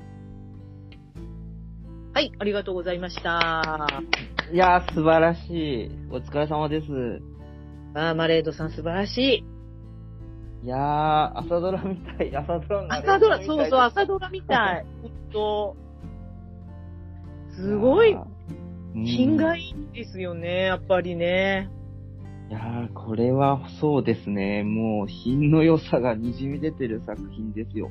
[2.15, 3.89] はい、ありがとうございました。
[4.53, 5.91] いやー、素晴らしい。
[6.11, 6.87] お疲れ様です。
[7.95, 9.45] マーマレードさん素晴らしい。
[10.65, 12.31] いやー、朝ドラみたい。
[12.37, 14.87] 朝ドラの朝ドラ、そうそう、朝ドラみたい。
[15.03, 15.77] ほんと。
[17.57, 18.33] すごい、うん
[18.95, 21.71] 品がいいんですよね、やっぱりね。
[22.51, 24.65] いやー、これはそうですね。
[24.65, 27.91] もう品の良さが滲み出てる作品ですよ。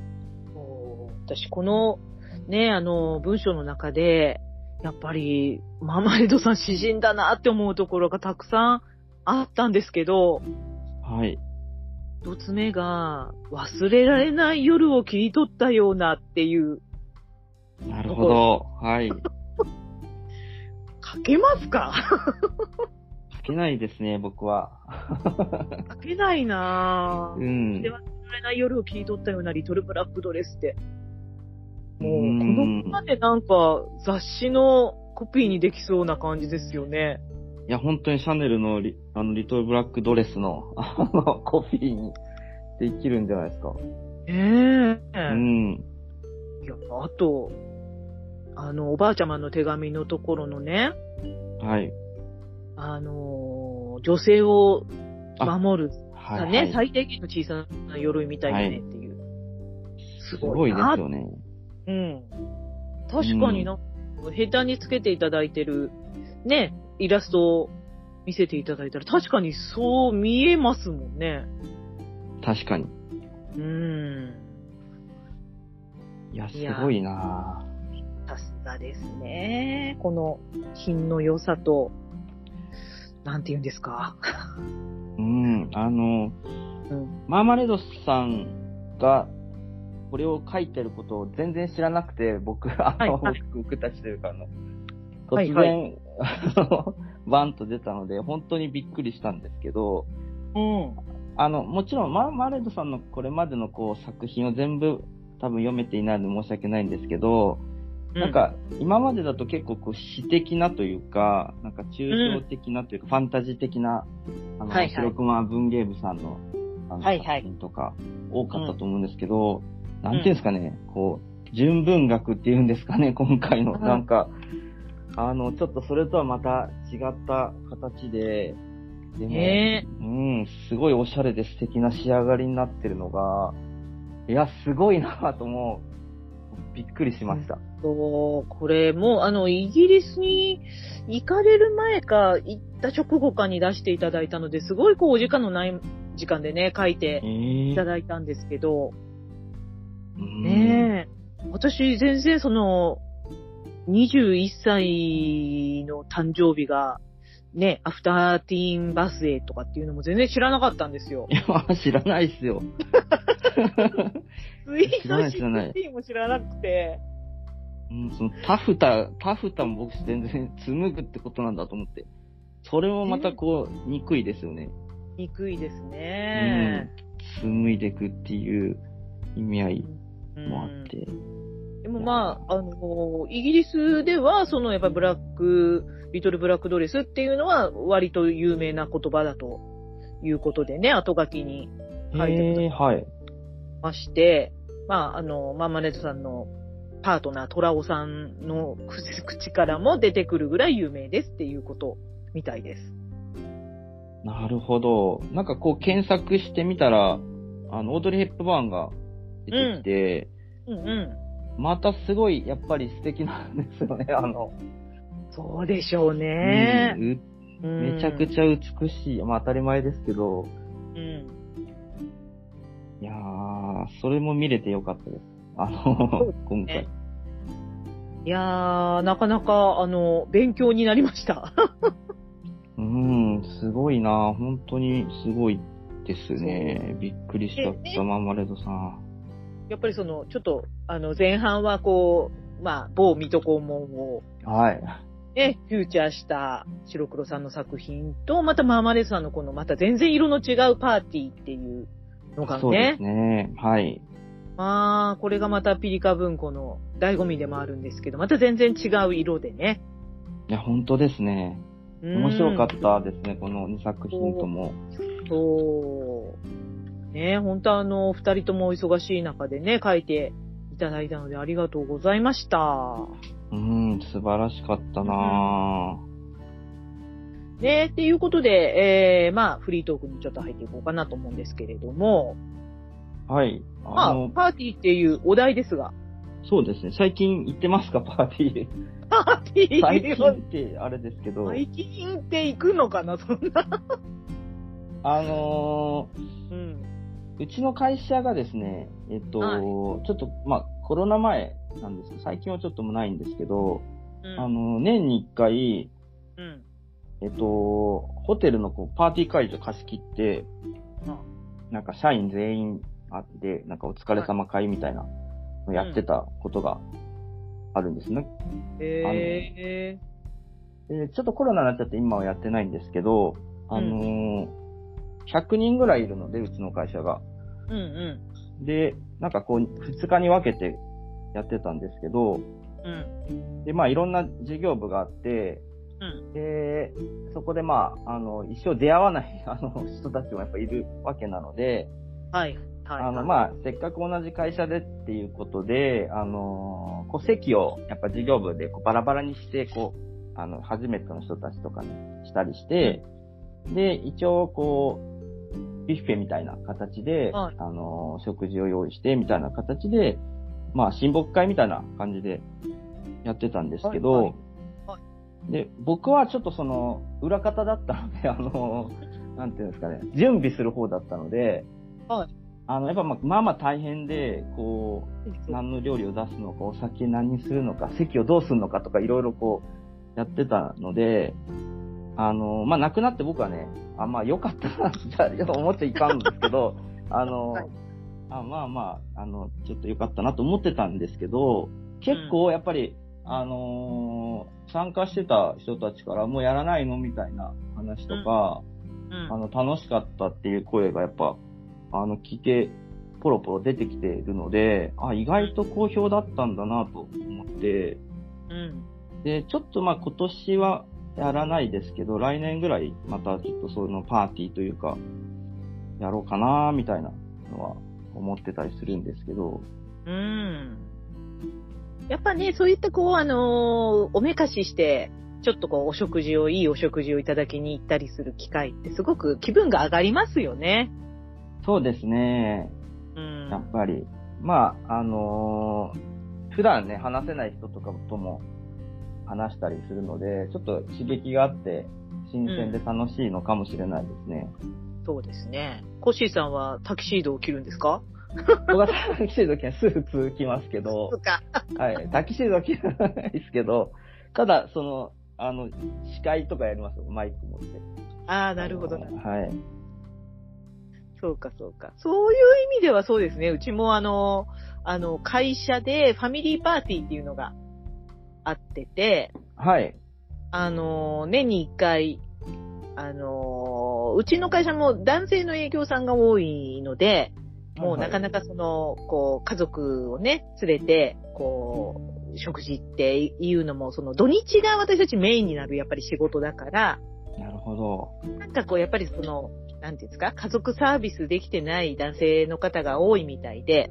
[1.32, 2.00] そう私、この、
[2.48, 4.42] ね、あの、文章の中で、
[4.84, 8.82] やっぱり、マーマレードさん詩人だなって思うところがたくさん
[9.26, 10.42] あったんですけど、
[11.04, 11.40] はい。
[12.22, 16.82] 一つ目が、忘れられない夜を切り取ったようなっていう、
[17.88, 18.66] なるほど。
[18.82, 19.10] はい。
[19.10, 19.16] 書
[21.22, 21.94] けますか？
[23.38, 24.72] 書けないですね、僕は。
[25.90, 27.40] 書けないなぁ。
[27.40, 27.90] うんで。
[27.90, 30.76] 忘れられない夜を切り取ったようなリトルブラックドレスって。
[32.02, 37.22] もう、うんこのままでなんか雑誌のコピーにできそうな感じですよね。
[37.68, 42.12] いや、本当にシャネルのリあのリトルブラックドレスの、 あの、コピーに
[42.80, 43.76] できるんじゃないですか。
[44.28, 45.84] ええうん。
[46.64, 47.52] いや、あと、
[48.56, 50.92] あの、おばあちゃまの手紙のところのね、
[51.62, 51.92] はい。
[52.76, 54.86] あのー女性を
[55.40, 56.74] 守るはい、ね、はい。
[56.74, 59.18] 最低限の小さな鎧みたいなねっていう。
[60.30, 61.28] すごいですよね。
[61.88, 62.24] うん。
[63.10, 63.78] 確かにな、
[64.36, 65.92] 下手につけていただいてる、
[66.46, 67.70] ね、イラストを
[68.26, 71.46] 見せていただいたら、確かにそう見えますもんね。
[72.44, 72.86] 確かに。
[73.58, 74.34] うん。
[76.34, 77.66] いや、すごいな
[78.28, 79.98] さすがですね。
[80.02, 80.40] この
[80.76, 81.92] 品の良さと、
[83.24, 84.16] なんて言うんですか。
[85.18, 85.70] うん。
[85.74, 86.32] あの、
[86.90, 87.24] うん。
[87.28, 89.28] マーマレードさんが、
[90.12, 93.24] これを書いてることを全然知らなくて、僕、あの、はい。
[93.24, 94.48] はい僕たちというか、あの、
[95.30, 95.54] 突はい。
[95.54, 95.98] はい。
[97.26, 100.06] バンと出たので、本当にびっくりしたんですけど、
[100.54, 100.96] うん。
[101.38, 105.04] あの、もちろん、マーマレードさんのこれまでのこう作品を全部
[105.40, 107.60] 多分読めていないので申し訳ないんですけど、
[108.14, 114.06] なん、か、今までだと結構こう詩的なというか、なんか抽象的なというか、ファンタジー的な、
[114.60, 114.90] あの、はいはい。
[114.90, 116.38] 白熊文芸部さんの
[116.90, 117.42] あのはいはい。
[117.42, 117.94] 作品とか
[118.32, 119.62] 多かったと思うんですけど、
[120.02, 123.74] なんていうんですかね、こう、純文学っていうんですかね、 今回の。
[123.74, 124.30] うんなんか、
[125.16, 128.56] あの、ちょっとそれとはまた違った形で、
[129.18, 133.54] でも、ねうん、すごいおしゃれで素敵な仕上がりになってるのが、
[134.30, 135.82] いや、すごいなとも
[136.74, 137.60] う、びっくりしました。
[137.82, 140.62] そう、これも、あの、イギリスに
[141.10, 145.78] 行かれる前か、行った直後かに出していただいたので、すごいこう、お時間のない
[146.16, 149.11] 時間でね、書いてえいただいたんですけど、うん
[150.22, 153.00] ねえ、私全然その、
[153.88, 157.00] 21歳の誕生日が、
[157.54, 161.28] ね、 after teen birthday とかっていうのも全然知らなかったんですよ。
[161.30, 161.44] いや、
[161.76, 162.62] 知らないっすよ。
[164.66, 167.00] 知らない sweet sixteen も知らなくて、
[167.90, 172.06] うん、そのタフタ、タフタも僕全然紡ぐってことなんだと思って。
[172.64, 174.70] それもまたこう、憎いですよね。
[175.18, 176.90] 憎いですね。
[177.42, 178.78] 紡いでいくっていう
[179.36, 180.01] 意味合いうん
[180.36, 181.08] もあって。
[181.84, 189.60] でもまあ、あの、イギリスでは、そのやっぱブラック、リトルブラックドレスっていうのは割と有名な言葉だと
[190.24, 191.70] いうことでね、後書きに
[192.14, 193.06] 書いてへえはい。
[193.82, 194.52] まして、
[194.88, 196.48] まあ、あの、マンマネットさんの
[197.02, 198.78] パートナー、トラオさんの
[199.26, 201.98] 口からも出てくるぐらい有名ですっていうこと
[202.34, 202.82] みたいです。
[204.24, 205.22] なるほど。
[205.32, 209.01] なんかこう検索してみたら、あの、オードリー・ヘップバーンが出
[209.52, 210.30] てきて、
[210.68, 211.62] うんうん。
[211.62, 214.52] またすごい、やっぱり素敵なんですよね、 あの。
[215.32, 216.96] そうでしょうね。
[216.98, 217.22] うん
[217.64, 218.28] うめちゃくゃ。
[218.28, 219.22] ちゃ美しい。
[219.22, 220.48] まあ当たり前ですけど、
[220.96, 221.28] うん。
[223.02, 225.22] いやー、それも見れてよかったです。
[225.58, 226.88] あの今回。
[228.26, 231.54] いやー、なかなか、あの、勉強になりました。
[232.78, 235.60] うん、すごいな本当にすごい
[236.06, 236.96] ですね。
[237.00, 239.11] びっくりしちゃっでた、マンマレードさん。
[239.72, 244.84] やっぱりその、ちょっと、あの、前半はこう、まあ、某水戸黄門を、はい。
[245.34, 251.88] ね、フューチャーした白黒さんの作品と、またマーマレーさんのこの、また全然色の違うパーティーっていう
[252.36, 253.54] のがそうでねす、ね。
[253.56, 254.02] はい。
[254.58, 259.80] まあ、これがまたピリカ文庫の醍醐味でもあるんですけど、また全然違う色でね。
[260.50, 261.58] いや、本当ですね。
[262.04, 264.74] うん面白かったですね、この2作品とも。
[265.30, 266.61] そう。
[267.14, 270.34] ね本当あの、二人ともお忙しい中でね、書いて
[270.74, 273.08] いただいたのでありがとうございました。
[273.52, 276.00] うん、素晴らしかったな
[277.60, 283.62] ねっていうことで、えー、まあ、フリートークにちょっと入っていこうかなと思うんですけれども、ぁはい。
[283.84, 285.94] まああの、、パーティーっていうお題ですが、
[286.50, 286.92] そうですね。
[286.98, 288.68] 最近行ってますか、 パーティー。
[289.10, 293.68] パーティー最近ってあれですけど、最近って行くのかな、そんな。
[295.04, 296.10] あの
[296.52, 296.91] うん。
[297.42, 303.82] ーうちの会社がですね、えっと、はいちょっと、まあ、コロナ前なんですけど、最近はちょっともないんですけど、
[304.24, 304.40] うん。
[304.40, 305.90] あの、年に一回、
[306.38, 306.62] うん。
[307.22, 310.46] えっと、ホテルのこうパーティー会場貸し切って、
[311.72, 315.06] なんか社員全員あって、なんかお疲れ様会みたいな
[315.68, 316.80] のやってたことが
[317.74, 318.28] あるんですね。
[318.80, 320.00] へ
[320.90, 323.36] でちょっとコロナになっちゃって今はやってないんですけど、
[323.70, 324.62] あのー
[325.28, 327.22] 100人ぐらいいるので、うちの会社が。
[327.74, 327.76] ー。
[327.76, 330.78] うんで、なんかこう、2日に分けて
[331.34, 333.06] やってたんですけど、うん。
[333.30, 333.64] うん。
[333.64, 335.62] で、まあいろんな事業部があって、
[336.00, 336.34] うん。
[336.34, 336.94] で、
[337.34, 341.88] そこでまあ、あの、一生出会わない、 あの、人たちもやっぱいるわけなので、
[342.32, 342.58] はい。
[342.84, 343.04] はい。
[343.04, 351.90] あの、まあ、せっかく同じ会社でっていうことで、あの、こう、席を、やっぱ事業部でこうバラバラにして、こう、あの、初めての人たちとかに
[352.26, 353.04] したりして、
[353.74, 355.11] で、一応、こう、
[355.92, 357.56] ビュッフェみたいな形で、はい。
[357.58, 360.18] あの、食事を用意して、みたいな形で、
[360.74, 362.42] まあ、親睦会みたいな感じで
[363.24, 364.34] やってたんですけど、はいはい。
[364.88, 365.00] は
[365.50, 368.90] で、僕はちょっとその、裏方だったので、 あの、
[369.38, 371.66] なんていうんですかね、準備する方だったので、
[372.08, 372.30] はい。
[372.68, 375.08] あの、やっぱまあまあまあ大変で、こ
[375.48, 379.62] う、何の料理を出すのか、お酒何にするのか、席をどうするのかとか、いろいろこ
[380.16, 381.34] う、やってたので、
[382.18, 386.76] あの、まあ、亡くなって僕はね、あ、まあ、良かったな、じゃあ思っちゃいかんんですけど、
[387.10, 387.66] あの、はい
[388.34, 391.68] あまあまあ、あの、ちょっと良かったなと思ってたんですけど、
[392.00, 392.96] 結構やっぱり、
[393.26, 398.62] あのー参加してた人たちからもうやらないのみたいな話とか、
[399.10, 399.34] うん。
[399.34, 401.36] あの、楽しかったっていう声がやっぱ、
[401.92, 402.70] あの、聞け、
[403.20, 407.98] ポロポロ出てきているので、あ、意外と好評だったんだなと思って、
[408.50, 409.24] うん。
[409.24, 410.86] で、ちょっとまあ今年は
[411.18, 414.98] やらないですけど、来年ぐらいまたちょっとそういうのパーティーというか、
[416.00, 417.12] やろうかなみたいな
[417.52, 417.76] のは
[418.16, 419.62] 思ってたりするんですけど、
[420.06, 420.78] うん。
[422.10, 425.12] やっぱね、そういったこう、あのーおめかしして、
[425.44, 430.92] ちょっとこう、お食事を、いいお食事をいただきに行ったりする機会ってすごく気分が上がりますよね。
[431.66, 432.72] そうですね。
[433.16, 433.50] うん。
[433.50, 434.06] やっぱり。
[434.42, 436.12] まあ、あのー
[436.52, 438.42] 普段ね、話せない人とかとも
[439.32, 441.86] 話したりするので、ちょっと刺激があって、
[442.32, 444.50] 新鮮で楽しいのかもしれないですね。
[445.06, 445.84] そうですね。
[446.02, 448.02] コッシーさんはタキシードを着るんですか？
[448.68, 451.10] 僕はタキシード着ないスーツ着ますけど。
[451.78, 453.92] はい、タキシードは着ないですけど、
[454.34, 455.70] ただ、その、あの、
[456.16, 457.68] 司会とかやりますよ、マイク持って。
[458.28, 459.10] ああ、なるほどあな。
[459.10, 459.52] のはい。
[461.20, 461.94] そうか、そうか。
[461.98, 462.40] そういう
[462.76, 463.50] 意味ではそうですね。
[463.50, 464.48] うちもあの、
[464.84, 467.54] あの、会社でファミリーパーティーっていうのが
[468.44, 469.96] あってて、はい。
[470.52, 472.20] あの、年に一回、
[472.96, 477.32] あの、うちの会社も男性の営業さんが多いので、
[477.78, 482.02] もうなかなかその、こう、家族をね、連れて、こ
[482.34, 487.00] う、食事っていうのも、その土日が私たちメインになるやっぱり仕事だから、
[487.40, 488.30] なるほど。
[488.40, 493.90] なんかこう、やっぱりその、なんていうんですか、家族サービスできてない男性の方が多いみたいで、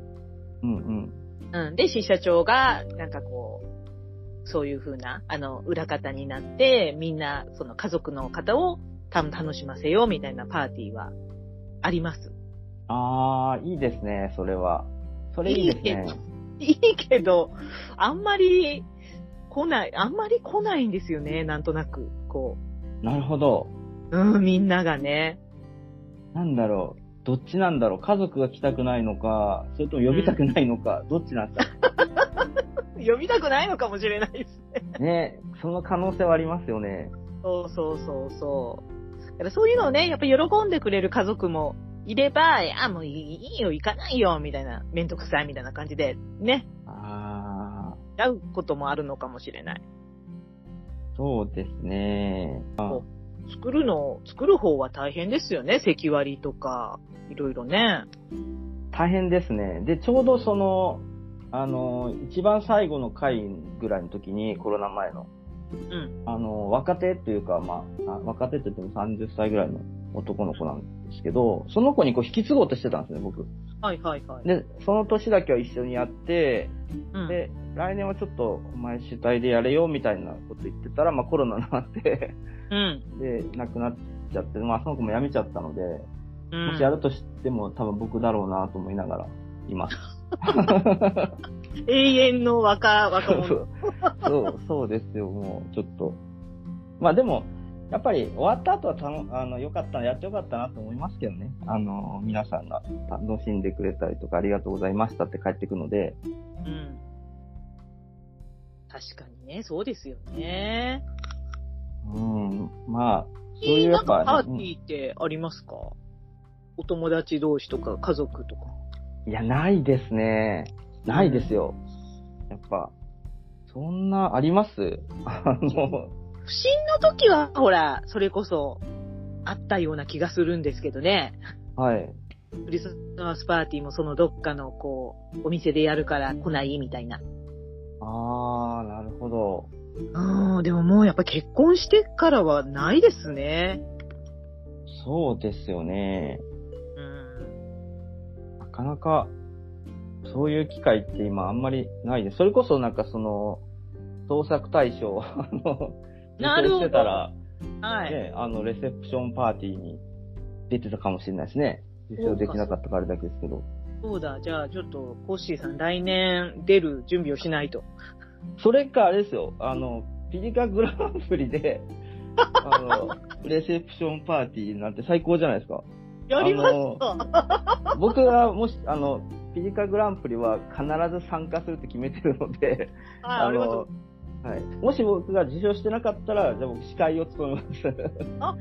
[0.62, 1.12] うんうん。
[1.52, 1.76] うん。
[1.76, 3.59] で、支社長が、なんかこう、
[4.50, 8.78] そういう風な、あの、裏方になって、みんな、その家族の方を
[9.10, 11.10] た楽しませようみたいなパーティーは
[11.82, 12.32] あります。
[12.88, 14.84] あー、いいですね、それは。
[15.34, 16.06] それいいですね。
[16.58, 17.52] いいけど、
[17.96, 18.84] あんまり
[19.48, 22.10] 来ない、あんまり来ないんですよね、なんとなく。
[22.28, 22.56] こ
[23.02, 23.68] なるほど。
[24.10, 24.18] う。
[24.18, 25.38] うん、みんながね。
[26.34, 27.00] なんだろう。
[27.24, 27.98] どっちなんだろう。
[28.00, 31.90] 家族が来たくないのか、それとも呼びたくないのか、どっちなんですか
[33.06, 34.62] 呼びたくないのかもしれないです
[34.98, 35.04] ね。
[35.04, 37.10] ね、その可能性はありますよね。
[37.42, 39.26] そうそうそうそう。
[39.32, 41.74] だからそういうのをね、やっぱ喜んでくれる家族も
[42.06, 49.82] いれば、あ、もういいいいよ、行かないよ、みたいな、めんどくさい、みたいな感じで、ね、あ会うこともあるのかもしれない。
[51.14, 52.62] ー、そうですね。
[52.76, 53.00] あ
[53.54, 58.04] 作るの、作る方は大変ですよね、席割りとか、いろいろね。
[58.92, 59.80] 大変ですね。
[59.84, 61.00] で、ちょうどその、
[61.52, 63.44] あの、一番最後の回
[63.80, 65.26] ぐらいの時に、コロナ前の、
[65.72, 66.22] うん。
[66.26, 69.80] あの、若手っていうか、まあ、あ若手って言っても30歳ぐらいの
[70.14, 73.46] 男の子なんですけど、その子にこう引き継ごうとしてたんですね、僕。
[73.80, 74.48] はいはいはい。
[74.48, 76.68] で、その年だけは一緒にやって、
[77.12, 82.34] うん、で、来年はちょっとお前主体でやれよみたいなこと言ってたら、まあコロナになって
[82.70, 83.18] うん。
[83.18, 83.96] で、亡くなっ
[84.32, 85.82] ちゃって、まあその子も辞めちゃったので、
[86.52, 89.26] うんもしやるとしても多分僕だろうなと思いながら
[89.68, 89.96] います。
[91.86, 93.48] 永遠の若、若者。
[93.48, 93.68] そう、
[94.22, 96.14] そう、そうですよ、もうちょっと。
[97.00, 97.44] まあでも、
[97.90, 101.50] やっぱり終わった後はたの、あの、よかった、やってよかったなと思いますけどね。
[101.66, 106.28] あの、皆さんが楽しんでくれたりとか、ありがとうございましたって帰ってくので、う
[106.68, 106.98] ん。
[108.88, 111.04] 確かにね、そうですよね。
[112.14, 115.74] うん、まあ、そういうやっぱ、なんかパーティーってありますか、
[116.76, 118.79] お友達同士とか家族とか。
[119.26, 120.64] いや、ないですね。
[121.04, 121.74] ないですよ。
[122.48, 122.90] やっぱ、
[123.72, 125.00] そんな、あります？
[125.24, 126.08] あの、
[126.44, 128.80] 不審の時は、ほら、それこそ、
[129.44, 131.34] あったような気がするんですけどね。
[131.76, 132.12] はい。
[132.64, 137.20] クリスマスパーティーもそのどっかの、こう、お店でやるから来ないみたいな。
[138.00, 139.68] あー、なるほど。
[140.14, 143.82] うん、でももうやっぱ結婚してからはないですね。
[145.04, 146.40] そうですよね。
[148.80, 149.28] かなか、
[150.32, 152.36] そういう機会って今あんまりないです。
[152.36, 153.58] それこそなんかその、
[154.28, 155.92] 創作大賞、あの、
[156.38, 157.32] 受賞してたら、
[157.80, 158.12] はい。
[158.12, 159.98] ね、あの、レセプションパーティーに
[160.70, 161.82] 出てたかもしれないですね。
[162.10, 163.62] 受賞できなかったからあれだけですけど。
[164.02, 167.82] そうだ、じゃあちょっと、コッシーさん来年出る準備をしないと。
[168.62, 171.80] それかあれですよ、あの、ピリカグランプリで、
[172.36, 175.82] あの、 レセプションパーティーなんて最高じゃないですか。
[176.30, 179.20] やりますか 僕がもし、あの、
[179.54, 182.88] ピリカグランプリは必ず参加するって決めてるので、
[183.22, 183.88] はい、ありがと
[184.44, 184.48] う。
[184.48, 184.62] はい。
[184.80, 187.62] もし僕が受賞してなかったら、じゃあ僕司会を務め
[188.38, 188.58] ます。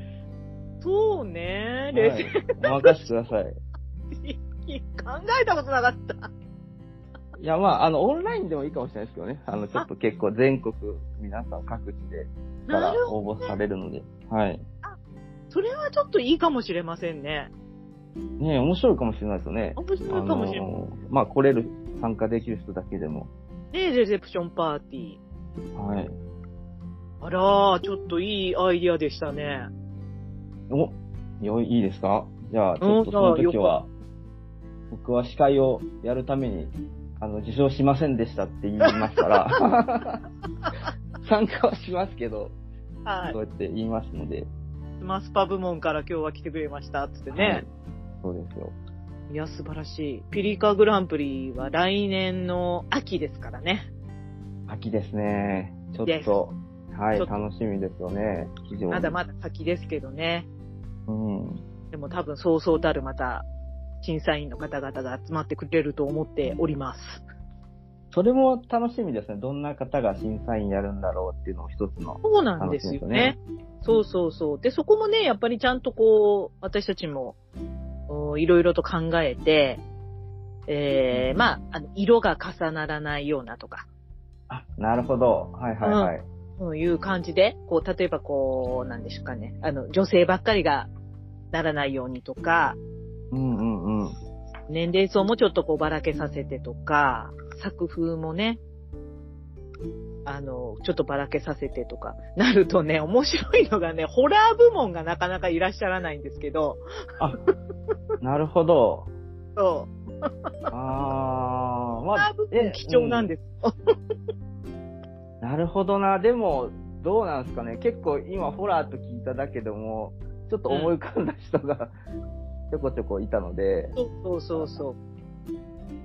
[0.81, 2.25] そうね、は冷静い。
[2.65, 3.55] お任せください。
[4.65, 5.11] に 考
[5.41, 6.31] えたことなかった。
[7.41, 9.41] いや、まあ、あの、オンラインでもいいかもしれないですけどね。
[9.45, 10.73] あの、ちょっと結構全国、
[11.21, 12.25] 皆さん各地で、
[12.67, 12.93] から。
[13.09, 14.03] 応募されるので。
[14.29, 14.59] はい。
[15.49, 17.51] それはちょっといいかもしれませんね。
[18.39, 19.73] ねえ面白いかもしれないですよね。
[19.75, 20.69] 面白いかもしれない。
[20.69, 21.69] あのまあ、来れる、
[22.01, 23.27] 参加できる人だけでも。
[23.71, 25.77] ねレセプションパーティー。
[25.77, 26.09] はい。
[27.21, 29.67] あらー、ちょっといいアイディアでしたね。
[30.71, 30.89] お、
[31.45, 32.25] よい、いいですか？
[32.51, 33.85] じゃあ、ちょっとその時は、
[34.91, 36.67] 僕は司会をやるために、
[37.19, 40.21] あの、受賞しませんでしたって言いますから、
[41.29, 42.49] 参加はしますけど、
[43.03, 43.45] はいそう。
[43.45, 44.58] やって言いますので、ス
[45.01, 47.65] マスパ部門から今日は来てくれましたっつってはいね。
[48.21, 48.71] そうですよ。
[49.31, 50.23] いや、素晴らしい。
[50.31, 53.91] ピリカグランプリは来年の秋ですからね。
[54.67, 55.73] 秋ですね。
[55.95, 56.53] ちょっと、
[56.97, 58.47] はい、楽しみですよね。
[58.89, 60.47] まだまだ先ですけどね。
[61.07, 61.89] うん。
[61.91, 63.43] でも多分そうそうたるまた
[64.01, 66.99] 審査員の方々が集まってくれると思っております。
[68.11, 69.35] それも楽しみですね。
[69.37, 72.19] どんな方が審査員やるんだろうっていうのを一つの。
[72.23, 73.37] そうなんですよね。
[73.83, 74.59] そうそうそう。
[74.59, 77.35] で、そこもね、やっぱりちゃんとこう、私たちも、
[78.09, 79.79] おいろいろと考えて、
[80.67, 83.87] えー、まあ、あの、色が重ならないようなとか、
[84.49, 85.51] あ、なるほど。
[85.53, 86.21] はいはいはい。
[86.57, 90.87] そういう感じで、こう、例えばこう、なんでしょうかね、あの、女性ばっかりが
[91.51, 92.75] ならないようにとか、
[93.31, 94.28] うんうんうん。
[94.69, 98.59] 年齢層もちょっとこうばらけさせてとか、作風もね、
[100.25, 106.77] あの、ちょっとばらけさせてとか、なるとね、面白いのがね、ホラー部門がなかなかいらっしゃらないんですけど、
[107.19, 107.33] あ、
[108.21, 109.07] なるほど。
[109.57, 110.25] そう、
[110.65, 113.41] あー、ホラー部門貴重なんです。
[113.63, 114.09] うん
[115.41, 116.19] なるほどな。
[116.19, 116.69] でも、
[117.01, 117.77] どうなんですかね。
[117.77, 120.13] 結構今ホラーと聞いただけでも、
[120.49, 121.89] ちょっと思い浮かんだ人が
[122.69, 123.89] ちょこちょこいたので、
[124.23, 124.95] そうそうそう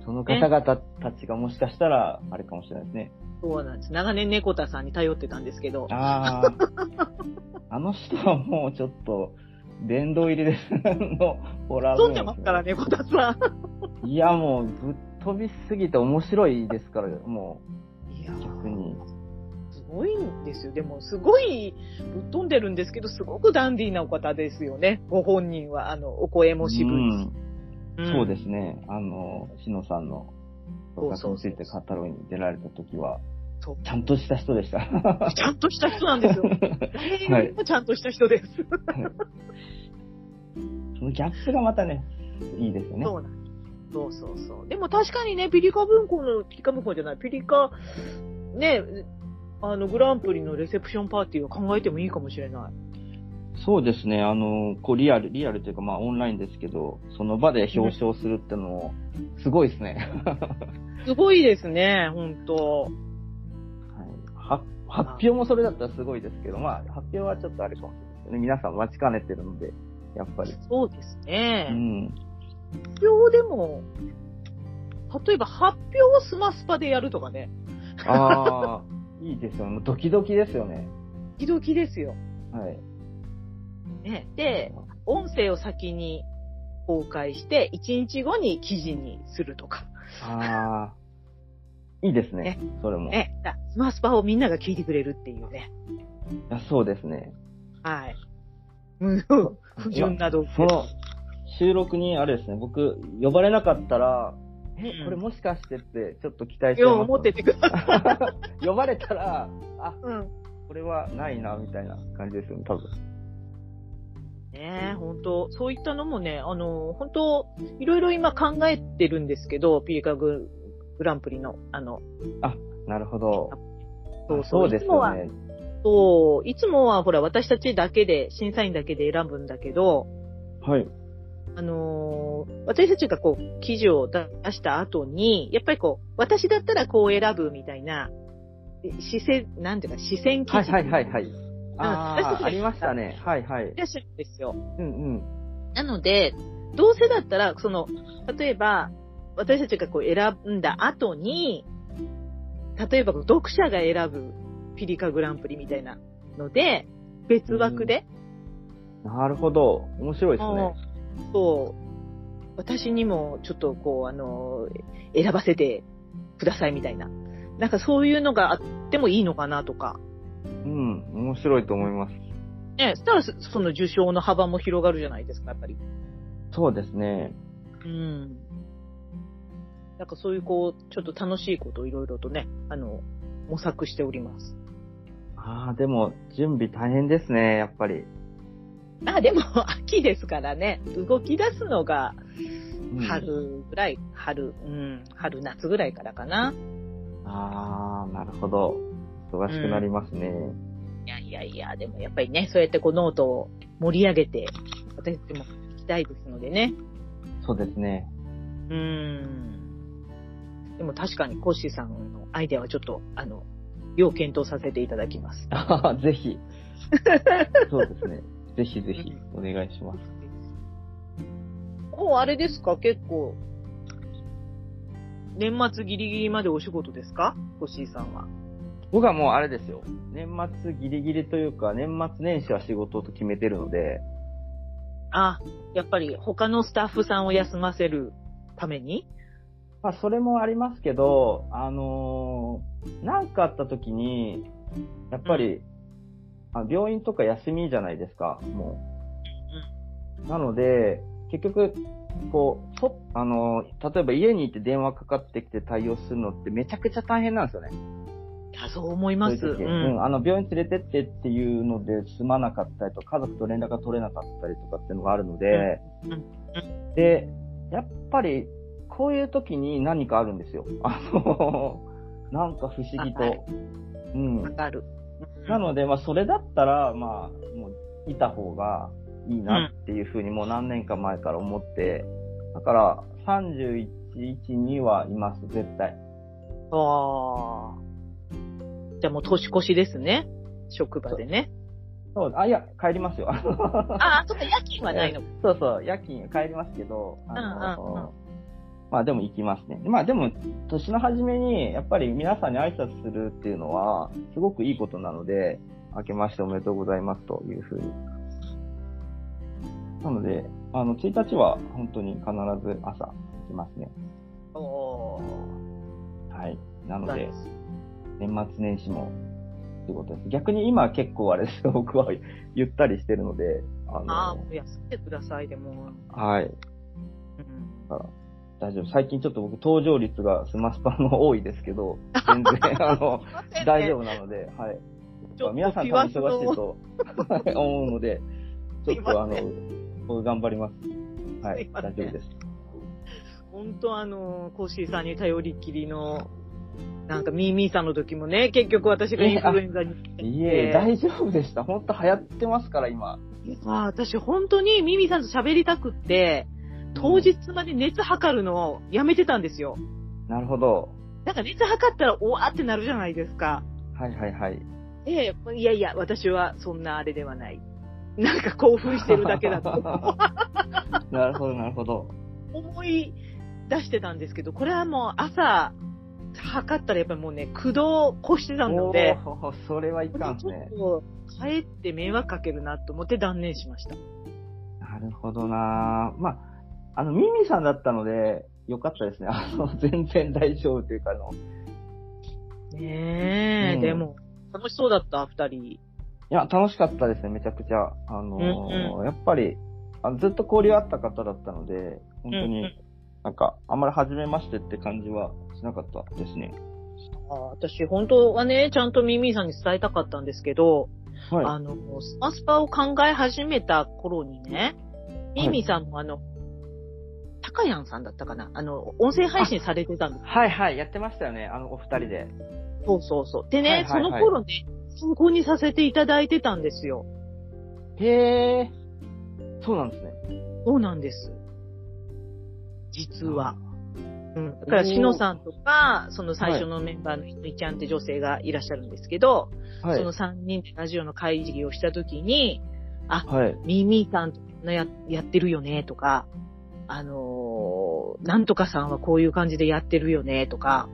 [0.05, 3.13] その方々たちがもしかしたら、あれかもしれないですね。
[3.43, 3.93] そうなんです。
[3.93, 7.09] 長年猫田さんに頼ってたんですけど、あー。
[7.71, 9.33] あの人はもうちょっと、
[9.83, 10.71] 殿堂入りです。
[11.19, 11.39] の、
[11.69, 13.37] ホラー飛んでますから、猫田さ
[14.03, 14.07] ん。
[14.07, 17.94] いや、もう、ぶっ飛びすぎて面白いですから、もう、
[19.95, 20.73] ごいんですよ。
[20.73, 21.75] でも、すごい
[22.13, 25.01] ぶっ飛んでるんですけど、すごくダンディーなお方ですよね。
[25.09, 26.91] ご本人は、あの、お声も渋いし。
[27.99, 28.83] うんんそうですね。
[28.89, 30.27] あの、しのさんの、
[30.97, 33.21] そうそう創作について語るに出られた時は、
[33.61, 34.81] そうちゃんとした人でした。
[35.35, 36.45] ちゃんとした人なんですよ。
[37.31, 38.47] 誰よりもちゃんとした人です。
[40.99, 42.05] そのギャップがまたね、
[42.59, 43.05] いいですよね。
[43.05, 43.45] そうなんです。
[43.93, 44.69] そうそうそう。
[44.69, 47.71] でも確かにね、ピリカ文庫の、ピリカ文庫じゃない、ピリカ、
[48.57, 48.83] ね、
[49.73, 52.73] あの、グランプリのレセプションパーティーを考えてもいいかもしれない。
[53.65, 54.21] そうですね。
[54.23, 58.95] あの、こうリアル、リアルというかまあオンラインですけど、その場で表彰するってのも、
[59.43, 60.09] すごいですね。
[61.07, 62.89] すごいですね、本当はい、
[64.47, 68.39] は発表もそれだったらすごいですけど、まあ発表はちょっとあれかもしれないですね。
[68.39, 69.73] 皆さん待ちかねてるので、
[70.17, 70.53] やっぱり。
[70.69, 71.69] そうですね。
[71.71, 72.15] うん。
[72.73, 73.83] 発表でも、
[75.27, 77.49] 例えば発表をスマスパでやるとかね、
[78.07, 78.83] ああ、
[79.25, 79.65] いいですよ。
[79.65, 80.87] もうドキドキですよね。
[81.39, 82.15] 時々ですよ。
[82.53, 84.09] はい。
[84.09, 84.29] ね。
[84.37, 84.73] で、
[85.07, 86.23] 音声を先に
[86.87, 89.87] 公開して、1日後に記事にするとか。
[90.23, 90.95] ああ、
[92.03, 92.59] いいですね。
[92.83, 93.09] それも。
[93.09, 93.35] いね。
[93.43, 95.71] だスマスパをみんなが聞いてくれるっていうね。
[96.51, 97.33] やそうですね。
[97.83, 98.17] はい。
[99.01, 99.25] 無
[99.77, 100.85] 不純な動機その、
[101.59, 104.35] 収録にあれですね、僕、呼ばれなかったら、
[104.77, 108.67] えうん、これもしかしてって、ちょっと期待してよう思っててください。
[108.67, 109.49] 呼ばれたら、
[109.79, 110.29] あ、うん。
[110.67, 112.85] これはないな、みたいな感じですよね、多分。
[114.53, 117.47] ねえ、本当そういったのもね、あの、本当
[117.81, 120.49] いろいろ今考えてるんですけど、ピーカグ
[120.99, 122.01] グランプリの、あの、
[122.87, 123.51] なるほど。
[124.29, 125.31] そうそうそうですね。
[125.83, 130.07] そう、いつもはほら、私たちだけで、審査員だけで選ぶんだけど、
[130.63, 130.87] はい。
[131.57, 138.11] あのー私たちがこう、記事を出した後に、やっぱりこう、私だったらこう選ぶみたいな、
[138.83, 140.71] え視線、なんていうか、視線記事。
[140.71, 141.25] はいはいはいはい。
[141.77, 143.19] 私ああ、ありましたね。
[143.25, 143.77] はいはいい。
[143.77, 144.55] らっしゃるんですよ。
[144.79, 144.89] うんう
[145.19, 145.23] ん。
[145.75, 146.35] なので、
[146.75, 147.87] どうせだったら、その、
[148.39, 148.91] 例えば、
[149.37, 151.65] 私たちがこう選んだ後に、
[152.91, 154.33] 例えば読者が選ぶ
[154.77, 155.99] ピリカグランプリみたいな
[156.39, 156.87] ので、
[157.29, 158.07] 別枠で、
[159.05, 159.87] なるほど。
[160.01, 160.75] 面白いですね。
[161.19, 161.85] うんそう、
[162.57, 164.69] 私にもちょっとこう、あの、
[165.15, 165.83] 選ばせて
[166.39, 167.09] くださいみたいな。
[167.59, 168.61] なんかそういうのがあっ
[168.91, 169.99] てもいいのかなとか。
[170.45, 171.05] うん。
[171.13, 172.13] 面白いと思います。
[172.77, 175.77] ね、そしたらそその受賞の幅も広がるじゃないですか、やっぱり。
[176.53, 177.33] そうですね。
[177.85, 178.37] うん。
[179.99, 183.01] なんかそういうこう、ちょっと楽しいことをいろいろとね、あの、
[183.49, 184.57] 模索しております。
[185.37, 188.05] ああ、でも、準備大変ですね、やっぱり。
[189.05, 189.41] まあでも、
[189.71, 192.15] 秋ですからね、動き出すのが
[192.93, 196.55] うん春ぐらい、春、うん、春夏ぐらいからかな。
[197.25, 198.77] ああ、なるほど。
[199.33, 200.33] 忙しくなりますね。
[201.05, 203.51] いやいやいや、でもやっぱりね、そうやってこうノートを
[203.81, 204.47] 盛り上げて、
[204.97, 206.73] 私たちも聞きたいですのでね。
[207.47, 208.09] そうですね。
[208.71, 209.55] うーん。
[210.79, 213.43] でも確かにコッシーさんのアイデアはちょっと、あの、
[213.97, 215.47] 要検討させていただきます。
[215.51, 216.39] ああ、ぜひ。
[217.71, 218.23] そうですね。
[218.57, 219.99] ぜひぜひ、お願いします。
[221.97, 222.77] もうあれですか？
[222.77, 223.35] 結構、
[225.37, 227.35] 年末ギリギリまでお仕事ですか？
[227.59, 228.27] コッシーさんは。
[228.93, 229.83] 僕はもうあれですよ。
[230.13, 230.29] 年
[230.63, 234.01] 末ギリギリというか、年末年始は仕事と決めてるので、
[235.11, 235.39] あ、
[235.75, 238.13] やっぱり他のスタッフさんを休ませる
[238.57, 239.07] ために？
[239.83, 244.45] まあ、それもありますけど、あのーなんかあった時に、
[245.11, 245.61] やっぱり、
[246.55, 248.81] あ病院とか休みじゃないですか、も
[250.25, 250.29] う。
[250.29, 251.75] なので、結局、
[252.33, 257.71] こう、そ、あのー例えば家に行って電話かかってきて対応するのってめちゃくちゃ大変なんですよね。
[258.73, 259.39] そう思います。
[259.39, 266.25] そういうん、あの、病院連れてってっていうので済まなかったりとか、家族と連絡が取れなかったりとかっていうのがあるので、うんうん
[266.95, 267.29] で、
[267.73, 268.47] やっぱり、
[268.89, 270.65] こういう時に何かあるんですよ。
[270.85, 271.81] あの、
[272.31, 273.45] なんか不思議はいと。
[274.15, 274.51] うんわ。
[274.51, 274.85] かる。
[275.49, 277.69] なので、まあ、それだったら、まあ、も
[278.07, 278.91] う、いた方が
[279.29, 282.05] いいなっていうふうにもう何年か前から思って、
[282.55, 285.97] だから、31日にはいます、絶対。
[286.73, 287.85] ああ。
[289.01, 290.27] じゃあもう年越しですね。
[290.71, 291.51] 職場でね。
[292.15, 293.29] そう、あ、いや、帰りますよ。
[293.31, 295.21] ああ、そっか、夜勤はないの。
[295.43, 298.24] そうそう、夜勤帰りますけど、あの、うんうんうん
[298.95, 299.81] まあでも行きますね。
[299.85, 300.31] まあでも、
[300.69, 305.59] 年の初めに、やっぱり皆さんに挨拶するっていうのは、すごくいいことなので、
[305.97, 307.91] 明けましておめでとうございますというふうに。
[310.05, 312.27] なので、あの、1日は本当に必
[312.63, 313.15] ず朝行
[313.49, 313.91] きますね。
[314.55, 316.57] おーはい。
[316.87, 317.29] なので
[318.21, 319.11] 年末年始も、
[319.87, 320.29] ということです。
[320.29, 322.07] 逆に今は結構あれですよ、 僕は
[322.55, 325.89] ゆったりしてるので、あの、ああ、もう休んでください、でも。
[326.11, 326.45] はい。
[326.45, 326.55] うん
[327.89, 328.24] だから
[328.65, 328.91] 大丈夫。
[328.91, 333.21] 最近ちょっと僕登場率がスマスパの多いですけど、 全然、あの、
[333.67, 334.79] 大丈夫なので、はい。
[335.37, 336.77] ちょっと皆さん多分忙しいと
[337.61, 338.23] 思うので、
[338.87, 340.75] ちょっとあの頑張ります。
[341.47, 342.31] はい大丈夫です。
[343.53, 346.31] 本当あの、コッシーさんに頼りっきりの、
[347.07, 350.39] なんかミーミーさんの時もね、結局私がインフルエンザに。
[350.39, 351.65] いえ、大丈夫でした。
[351.65, 353.19] 本当流行ってますから、今。
[353.65, 356.47] 私本当にミミさんと喋りたくって、
[356.95, 359.77] 当日まで熱測るのをやめてたんですよ。
[360.29, 360.91] なるほど。
[361.25, 363.63] なんか熱測ったら、おわーってなるじゃないですか。
[363.99, 364.63] はいはいはい。
[365.07, 367.61] ええ、いやいや、私はそんなあれではない。
[368.17, 369.71] なんか興奮してるだけだと
[371.11, 372.09] なるほどなるほど。
[372.53, 373.13] 思い
[373.69, 375.73] 出してたんですけど、これはもう朝
[376.37, 379.19] 測ったらやっぱりもうね、駆動越してたので、
[379.67, 380.69] それはいかんすね
[381.41, 383.95] 帰って迷惑かけるなと思って断念しました。
[384.81, 386.39] なるほどなまあ、
[386.97, 389.29] あの、ミミさんだったので、よかったですね。
[389.31, 391.31] あの、全然大丈夫というか、あの、
[392.79, 394.17] ねえ、うんでも、
[394.53, 395.65] 楽しそうだった、二人。
[395.65, 395.81] い
[396.31, 397.93] や、楽しかったですね、めちゃくちゃ。
[398.09, 399.57] あのーうんやっぱり
[400.03, 402.75] あの、ずっと交流あった方だったので、本当に、うんうん
[403.25, 406.53] なんか、あんまり初めましてって感じはしなかったですね。
[407.31, 410.91] あ私、本当はね、ちゃんとミミィさんに伝えたかったんですけど、
[411.31, 411.45] はい。
[411.47, 414.77] あの、スマスパを考え始めた頃にね、
[415.35, 416.19] ミミィさんもあの、
[417.45, 418.51] タカヤンさんだったかな？
[418.55, 422.27] あの、音声配信されてたんですはいはい、やってましたよね、あの、お二人で。
[422.87, 423.47] そうそうそう。
[423.51, 424.67] でね、はいはいはいその頃ね、
[424.99, 427.05] 参考にさせていただいてたんですよ。
[427.97, 428.71] へえ、
[429.63, 430.13] そうなんですね。
[430.65, 431.33] そうなんです。
[432.93, 433.57] 実は。
[434.37, 434.61] うん。
[434.61, 439.51] だから、しのさんとか、その最初のメンバーのひとりちゃんって女性がいらっしゃるんですけど、
[439.83, 439.99] はい。
[439.99, 442.63] その3人でラジオの会議をしたときに、
[443.09, 443.67] はい。
[443.67, 446.27] ミミさんとかややってるよねとか、
[446.87, 450.89] あのーなんとかさんはこういう感じでやってるよねとか、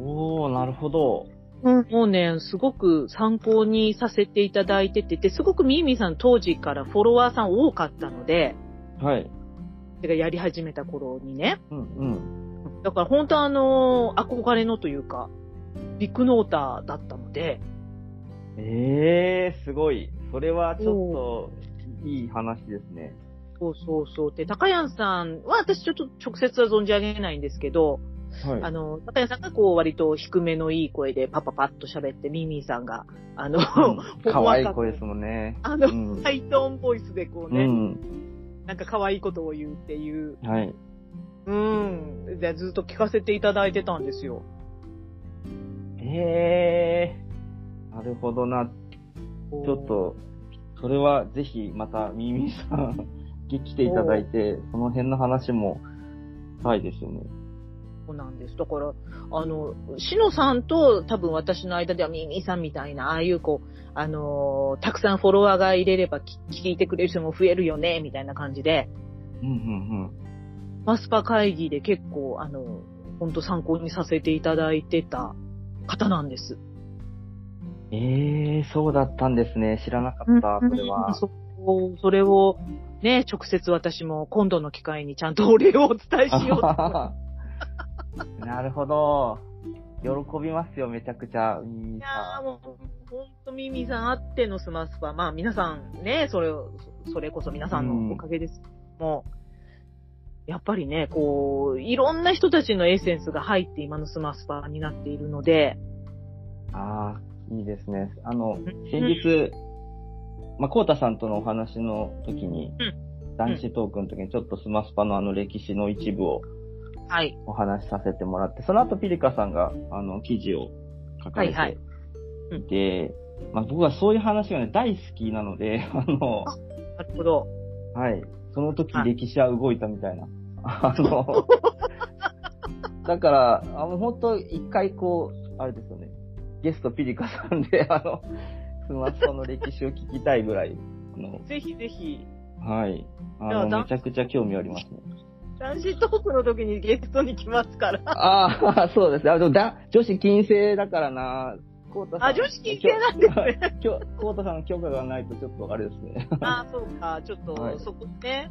[0.00, 1.26] おー、なるほど。
[1.62, 8.54] うん、もうね、すごく参考にさせていただいててて、すごくミーミーさん当時からフォロワーさん多かったので、
[9.00, 9.30] はい。
[10.02, 11.60] てかやり始めた頃にね。
[11.70, 11.82] うんう
[12.80, 12.82] ん。
[12.82, 15.30] だから本当あのー憧れのというか、
[15.98, 17.60] ビッグノーターだったので、
[18.58, 20.10] ええー、すごい。
[20.32, 23.14] それはちょっと、いい話ですね。
[23.64, 24.34] そうそうそう。
[24.34, 28.00] で、高谷さんは私ちょっと直接は存じ上げないんですけど、
[28.42, 28.62] はい。
[28.62, 33.06] あの、高谷さんがこう割と低めのいい声でパパパッと喋って、ミーミーさんが、
[33.36, 35.58] あの、うん可愛い声ですもんね。
[35.62, 38.64] あの、うんハイトーンボイスでこうね、うん。
[38.66, 40.74] なんか可愛いことを言うっていう、はい。
[41.46, 42.40] うん。
[42.40, 44.42] で、ずっと聞かせていただいてたんですよ。
[45.98, 48.70] ええー、なるほどな。
[49.64, 50.16] ちょっと、
[50.80, 55.80] それはぜひまたミミさんに来ていただいて、その辺の話も
[56.58, 57.20] したいですよね。
[58.06, 58.56] そうなんです。
[58.56, 58.92] だから、
[59.30, 68.88] あの、しのさんと多分私の間ではミーミーさんみたいな、ああいうこう、あのーたくさんフォロワーが入れればき聞いてくれる人も増えるよね、みたいな感じで、
[69.42, 70.10] うんうん
[70.84, 72.82] マスパ会議で結構、あの、
[73.18, 75.34] 本当参考にさせていただいてた
[75.86, 76.58] 方なんです。
[77.90, 77.96] うん。
[77.96, 79.80] ええー、そうだったんですね。
[79.82, 81.14] 知らなかった、それは。
[81.14, 81.30] そ
[81.66, 82.58] う、それを、
[83.04, 87.12] ね、直接私も今度の機会にちゃんとお礼をお伝えしようと。
[88.46, 89.38] なるほど。
[90.02, 90.10] 喜
[90.42, 91.60] びますよ、めちゃくちゃ。
[91.62, 92.66] いやもう、
[93.10, 95.12] ほんとミミさんあってのスマスパ。
[95.12, 96.70] まあ皆さんね、それを、
[97.12, 98.66] それこそ皆さんのおかげですけ
[98.98, 99.24] ども、
[100.46, 105.76] やっぱりね、こう、いろんな人たちのエッセンスが入って今のスマスパになっているので、
[106.72, 106.76] ん。
[106.76, 107.20] ああ、
[107.54, 108.14] いいですね。
[108.24, 108.56] あの、
[108.90, 109.52] 先日、
[110.58, 116.42] まあ、コウタさんとのお話の時に、う男子トークの時にちょっとスマスパのあの歴史の一部を
[117.08, 117.36] はい。
[117.46, 120.70] お話しさせてもらって、その後ピリカさんがあの記事を
[121.22, 123.14] 書かれて、はいはいうんで、
[123.52, 126.44] まあ、僕はそういう話がね、大好きなので、あの、
[126.98, 127.46] なるほど。
[127.94, 128.22] はい。
[128.52, 130.28] その時はい歴史は動いたみたいな。
[130.62, 131.46] あの、
[133.06, 136.08] だから、あの、本当一回こう、あれですよね。
[136.62, 138.22] ゲストピリカさんで、あの、
[138.86, 140.76] スマスパの歴史を聞きたいぐらい、
[141.16, 142.26] あの、ぜひぜひ、
[142.60, 143.06] はい。
[143.40, 144.98] あの、めちゃくちゃ興味ありますね。
[145.58, 148.00] 男子トークの時にゲストに来ますから。
[148.06, 149.30] ああ、 そうですね。
[149.30, 151.56] あでもだ女子禁制だからな。
[151.92, 152.28] コウタさん。
[152.28, 153.78] あ、女子禁制なんですね。
[153.80, 156.28] 今日、コウタさんの許可がないとちょっとあれですね。
[156.40, 157.20] あ、そうか。
[157.22, 158.50] ちょっと、はいそこね、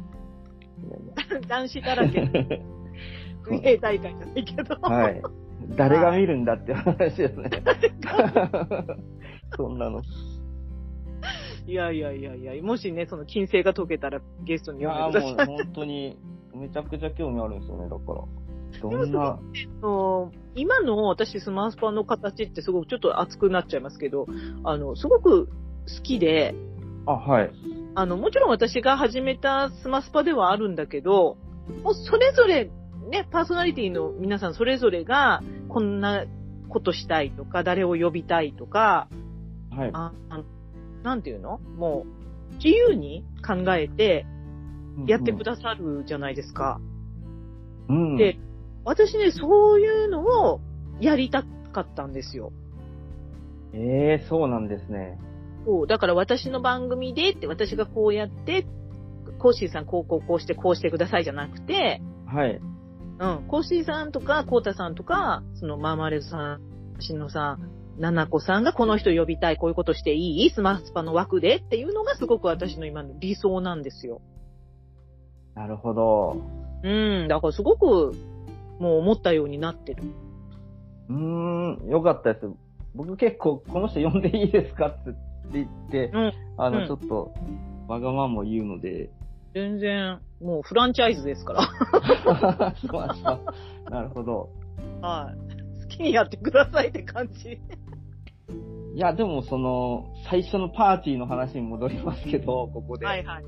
[1.46, 2.28] 男子だらけの
[3.46, 4.74] 水泳大会じゃないけど。
[4.80, 5.22] はい。
[5.76, 7.50] 誰が見るんだって話ですね。
[9.56, 10.02] そんなの。
[11.66, 15.46] いやいやいやいや、もしね、その金星が解けたらゲストに呼いやんでください。
[15.46, 16.18] ーもう本当に、
[16.54, 18.24] めちゃくちゃ興味あるんですよね、だから。
[18.82, 19.38] どんな、あ
[19.82, 24.26] の今の私スマースパの形ってすごくちょっと熱くなっちゃいますけど、
[24.64, 25.52] あの、すごく好
[26.02, 26.54] きで、
[27.06, 27.50] あ、はい。
[27.94, 31.36] あの、もちろん私が始めたスマスパではあるんだけど、
[31.82, 32.70] もうそれぞれ、
[33.10, 36.24] ね、パーソナリティの皆さんそれぞれが、こんな
[36.68, 39.08] ことしたいとか、誰を呼びたいとか、
[39.76, 39.90] はい。
[39.92, 40.44] ああの
[41.02, 41.58] なんていうの？
[41.58, 42.06] も
[42.52, 44.26] う、自由に考えて
[45.06, 46.80] やってくださるじゃないですか。
[47.88, 48.16] うん。
[48.16, 48.38] で、
[48.84, 50.60] 私ね、そういうのを
[51.00, 52.52] やりたかったんですよ。
[53.74, 55.18] ええそうなんですね。
[55.66, 55.86] そう。
[55.86, 58.66] だから私の番組でって、私がこうやって、
[59.38, 62.60] コーシーさんこうこうこうしてこうしてくださいじゃなくて、はい。
[63.18, 66.60] うん、コーシーさんとか、コータさんとか、そのマーマレードさん、
[67.00, 70.50] しのさん、ナナコさんがこの人呼びたい、こういうことしていい？
[70.50, 74.20] スマスパの枠でっていうのがすごく私の今の理想なんですよ。
[75.54, 76.36] なるほど。
[76.82, 76.88] う
[77.24, 78.12] ん、だからすごく、
[78.80, 80.02] もう思ったようになってる。
[81.08, 82.46] うーん、よかったです。
[82.94, 85.14] 僕結構、この人呼んでいいですかって
[85.52, 87.32] 言って、うん、あの、うんちょっと、
[87.88, 89.10] わがまま言うので、
[89.54, 91.62] 全然、もうフランチャイズですから。
[92.82, 93.40] そうなんですか。
[93.88, 94.50] なるほど。
[95.00, 95.82] はい。
[95.82, 97.60] 好きにやってくださいって感じ。
[98.94, 103.06] いや、でもその、最初のパーティーの話に戻りますけど、ここで。
[103.06, 103.44] はいはいはい。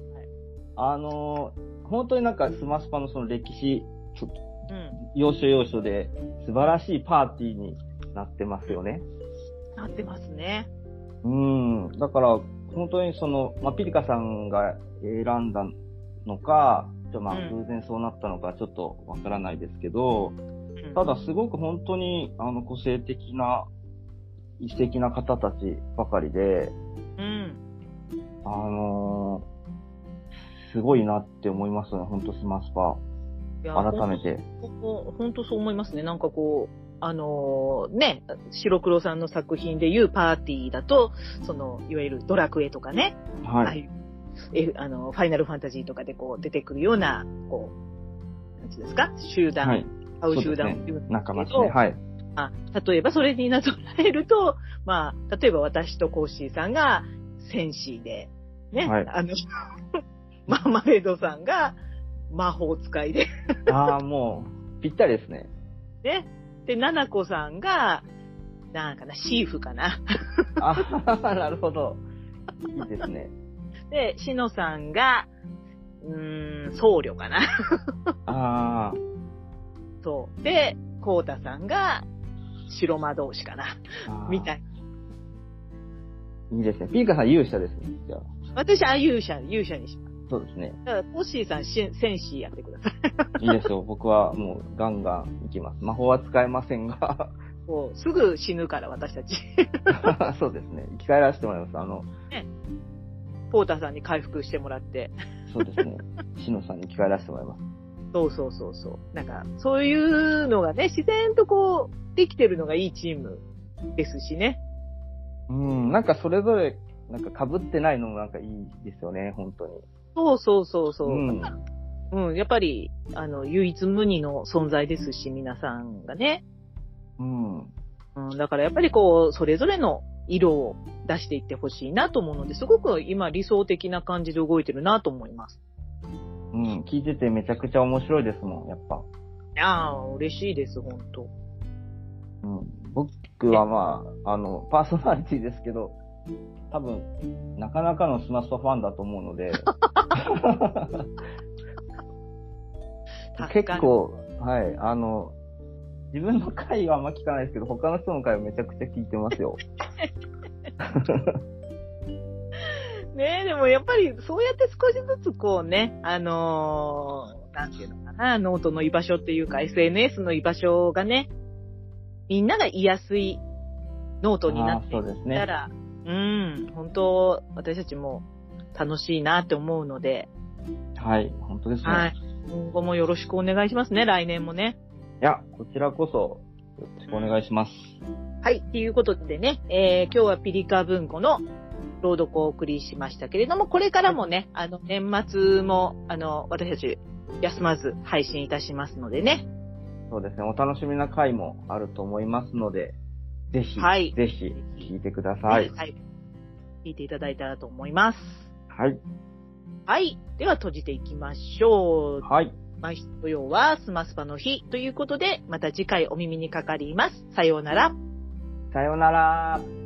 [0.77, 1.53] あの、
[1.85, 3.83] 本当になんかスマスパのその歴史、
[4.17, 4.29] ちょ
[4.69, 4.91] うん。
[5.15, 6.11] 要所要所で
[6.47, 7.77] 素晴らしいパーティーに
[8.15, 9.01] なってますよね。
[9.77, 10.69] なってますね。
[11.23, 11.93] うん。
[11.99, 12.41] だから、
[12.75, 15.65] 本当にその、まあ、ピリカさんが選んだ
[16.27, 20.57] のか、ちょまあうん偶然そうなったのかちょっとわからないですけど、うん
[20.95, 23.67] ただすごく本当にあの個性的な、
[24.69, 26.73] 素敵な方たちばかりで、
[27.19, 27.57] うん。
[28.45, 29.57] あのー
[30.73, 32.97] すごいなって思いますね、本当スマスパ。
[33.65, 34.39] 改めて。
[34.61, 36.03] 本当そう思いますね。
[36.03, 41.13] なんかこう、あのーね、白黒さんの作品でいうパーティーだと、
[41.47, 43.67] その、いわゆるドラクエとかね、あはい。
[43.67, 43.91] あいう、
[44.55, 47.71] えあの、ファイナルファンタジーとかでこう出てくるような、こ
[48.59, 49.11] う、なんていうんですか？
[49.35, 49.87] 集団、はい。
[50.21, 51.69] 会う集団ね仲間ですね。
[51.71, 51.97] はい。
[52.37, 52.53] あ
[52.87, 57.03] 例えばそれになぞらえると、まあ、例えば私とコッシーさんが
[57.51, 58.29] 戦士で、
[58.73, 59.35] ね、はいあの、
[60.47, 61.75] マーマレードさんが
[62.31, 63.27] 魔法使いで、
[63.71, 64.45] ああ、も
[64.79, 65.49] う、ぴったりですね。
[66.05, 66.27] ね。
[66.67, 68.03] で、ナナコさんが、
[68.73, 69.99] なんかな、シーフかな。
[70.61, 70.75] あ
[71.07, 71.97] あ、なるほど。
[72.69, 73.31] いいですね。
[73.91, 75.27] で、シノさんが、
[76.03, 77.39] うーん、僧侶かな。
[78.27, 78.95] ああ、
[80.03, 80.43] そう。
[80.43, 82.03] で、コータさんが、
[82.69, 83.77] 白魔導士かな。
[84.29, 84.63] みたい。
[86.53, 86.89] いいですね。
[86.89, 87.89] ピーカさん勇者ですね。
[88.07, 88.21] じゃあ。
[88.55, 90.17] 私は勇者、勇者にします。
[90.29, 90.73] そうですね。
[90.85, 92.91] だから、コッシーさん、し戦士やってくださ
[93.41, 93.45] い。
[93.45, 93.83] いいですよ。
[93.83, 95.85] 僕はもうガンガン行きます。
[95.85, 97.31] 魔法は使えませんが、
[97.67, 99.35] もう、すぐ死ぬから、私たち。
[100.39, 100.87] そうですね。
[100.93, 101.79] 生き返らせてもらいます。
[101.79, 102.05] あの、
[103.51, 105.11] ポータさんに回復してもらって。
[105.53, 105.97] そうですね。
[106.39, 107.76] シノさんに生き返らせてもらいます。
[108.17, 109.15] そうそうそうそう。
[109.15, 113.39] なんか、そういうのがね、自然とこう、できてるのがいいチーム
[113.95, 114.59] ですしね。
[115.51, 116.79] うん、なんかそれぞれ、
[117.11, 118.47] なんか被ってないのもなんかいい
[118.85, 119.73] ですよね、本当に。
[120.15, 121.09] そうそうそうそう。
[121.11, 121.43] うん。
[122.13, 126.43] うん、やっぱり、あの、唯一無二の存在ですし、皆さんがね。
[127.19, 127.59] うん。
[127.59, 127.65] う
[128.35, 135.61] ん、だからやっぱりこう、それぞれの色を出していってほしいなと思うので、すごく今理想的な感じで動いてるなと思います。
[136.53, 136.81] うん。
[136.83, 138.97] 聞いててめちゃくちゃ面白いですもん、やっぱ。
[138.97, 141.27] いやー、嬉しいです、本当
[142.43, 142.67] うん。
[142.93, 145.93] 僕はまあ、あの、パーソナリティですけど、
[146.73, 147.03] 多分、
[147.59, 149.53] なかなかのスマスパファンだと思うので、
[153.53, 155.33] 結構、はい、あの、
[156.13, 159.57] 自分の回はあんま聞かないですけど、他の人の回はめちゃくちゃ聞いてますよ。
[163.17, 171.31] ねえ、でもやっぱりそうやって少しずつこうね、あのーなんていうのかな、ノートの居場所っていうか SNS の居場所がね、
[172.29, 173.39] みんなが居やすい
[174.23, 175.71] ノートになっていあーそうですねったら、
[176.05, 178.23] うん、本当私たちも
[178.79, 180.29] 楽しいなって思うので、
[180.97, 181.89] はい、本当ですね。
[181.89, 182.15] はい。
[182.49, 184.77] 今後もよろしくお願いしますね、来年もね。
[185.23, 186.19] いや、こちらこそ、
[186.79, 187.73] よろしくお願いします。
[188.43, 188.63] はい。
[188.71, 191.41] ということでね、えー、今日はピリカ文庫の
[192.03, 196.99] 朗読をお送りしましたけれども、これからもね、あの、年末も、あの、私たち、
[197.43, 199.47] 休まず配信いたしますのでね。
[200.11, 202.95] そうですね、お楽しみな回もあると思いますので、
[203.53, 205.71] ぜひ、はいぜひ、聞いてください。
[205.71, 205.95] はい。
[206.85, 208.19] 聞いていただいたらと思います。
[208.69, 208.99] はい。
[209.87, 210.19] はい。
[210.39, 212.21] では閉じていきましょう。
[212.21, 212.53] はい。
[212.81, 217.27] 毎週土曜はスマスパの日ということで、また次回お耳にかかります。
[217.35, 217.93] さようなら。
[218.73, 219.86] さようなら。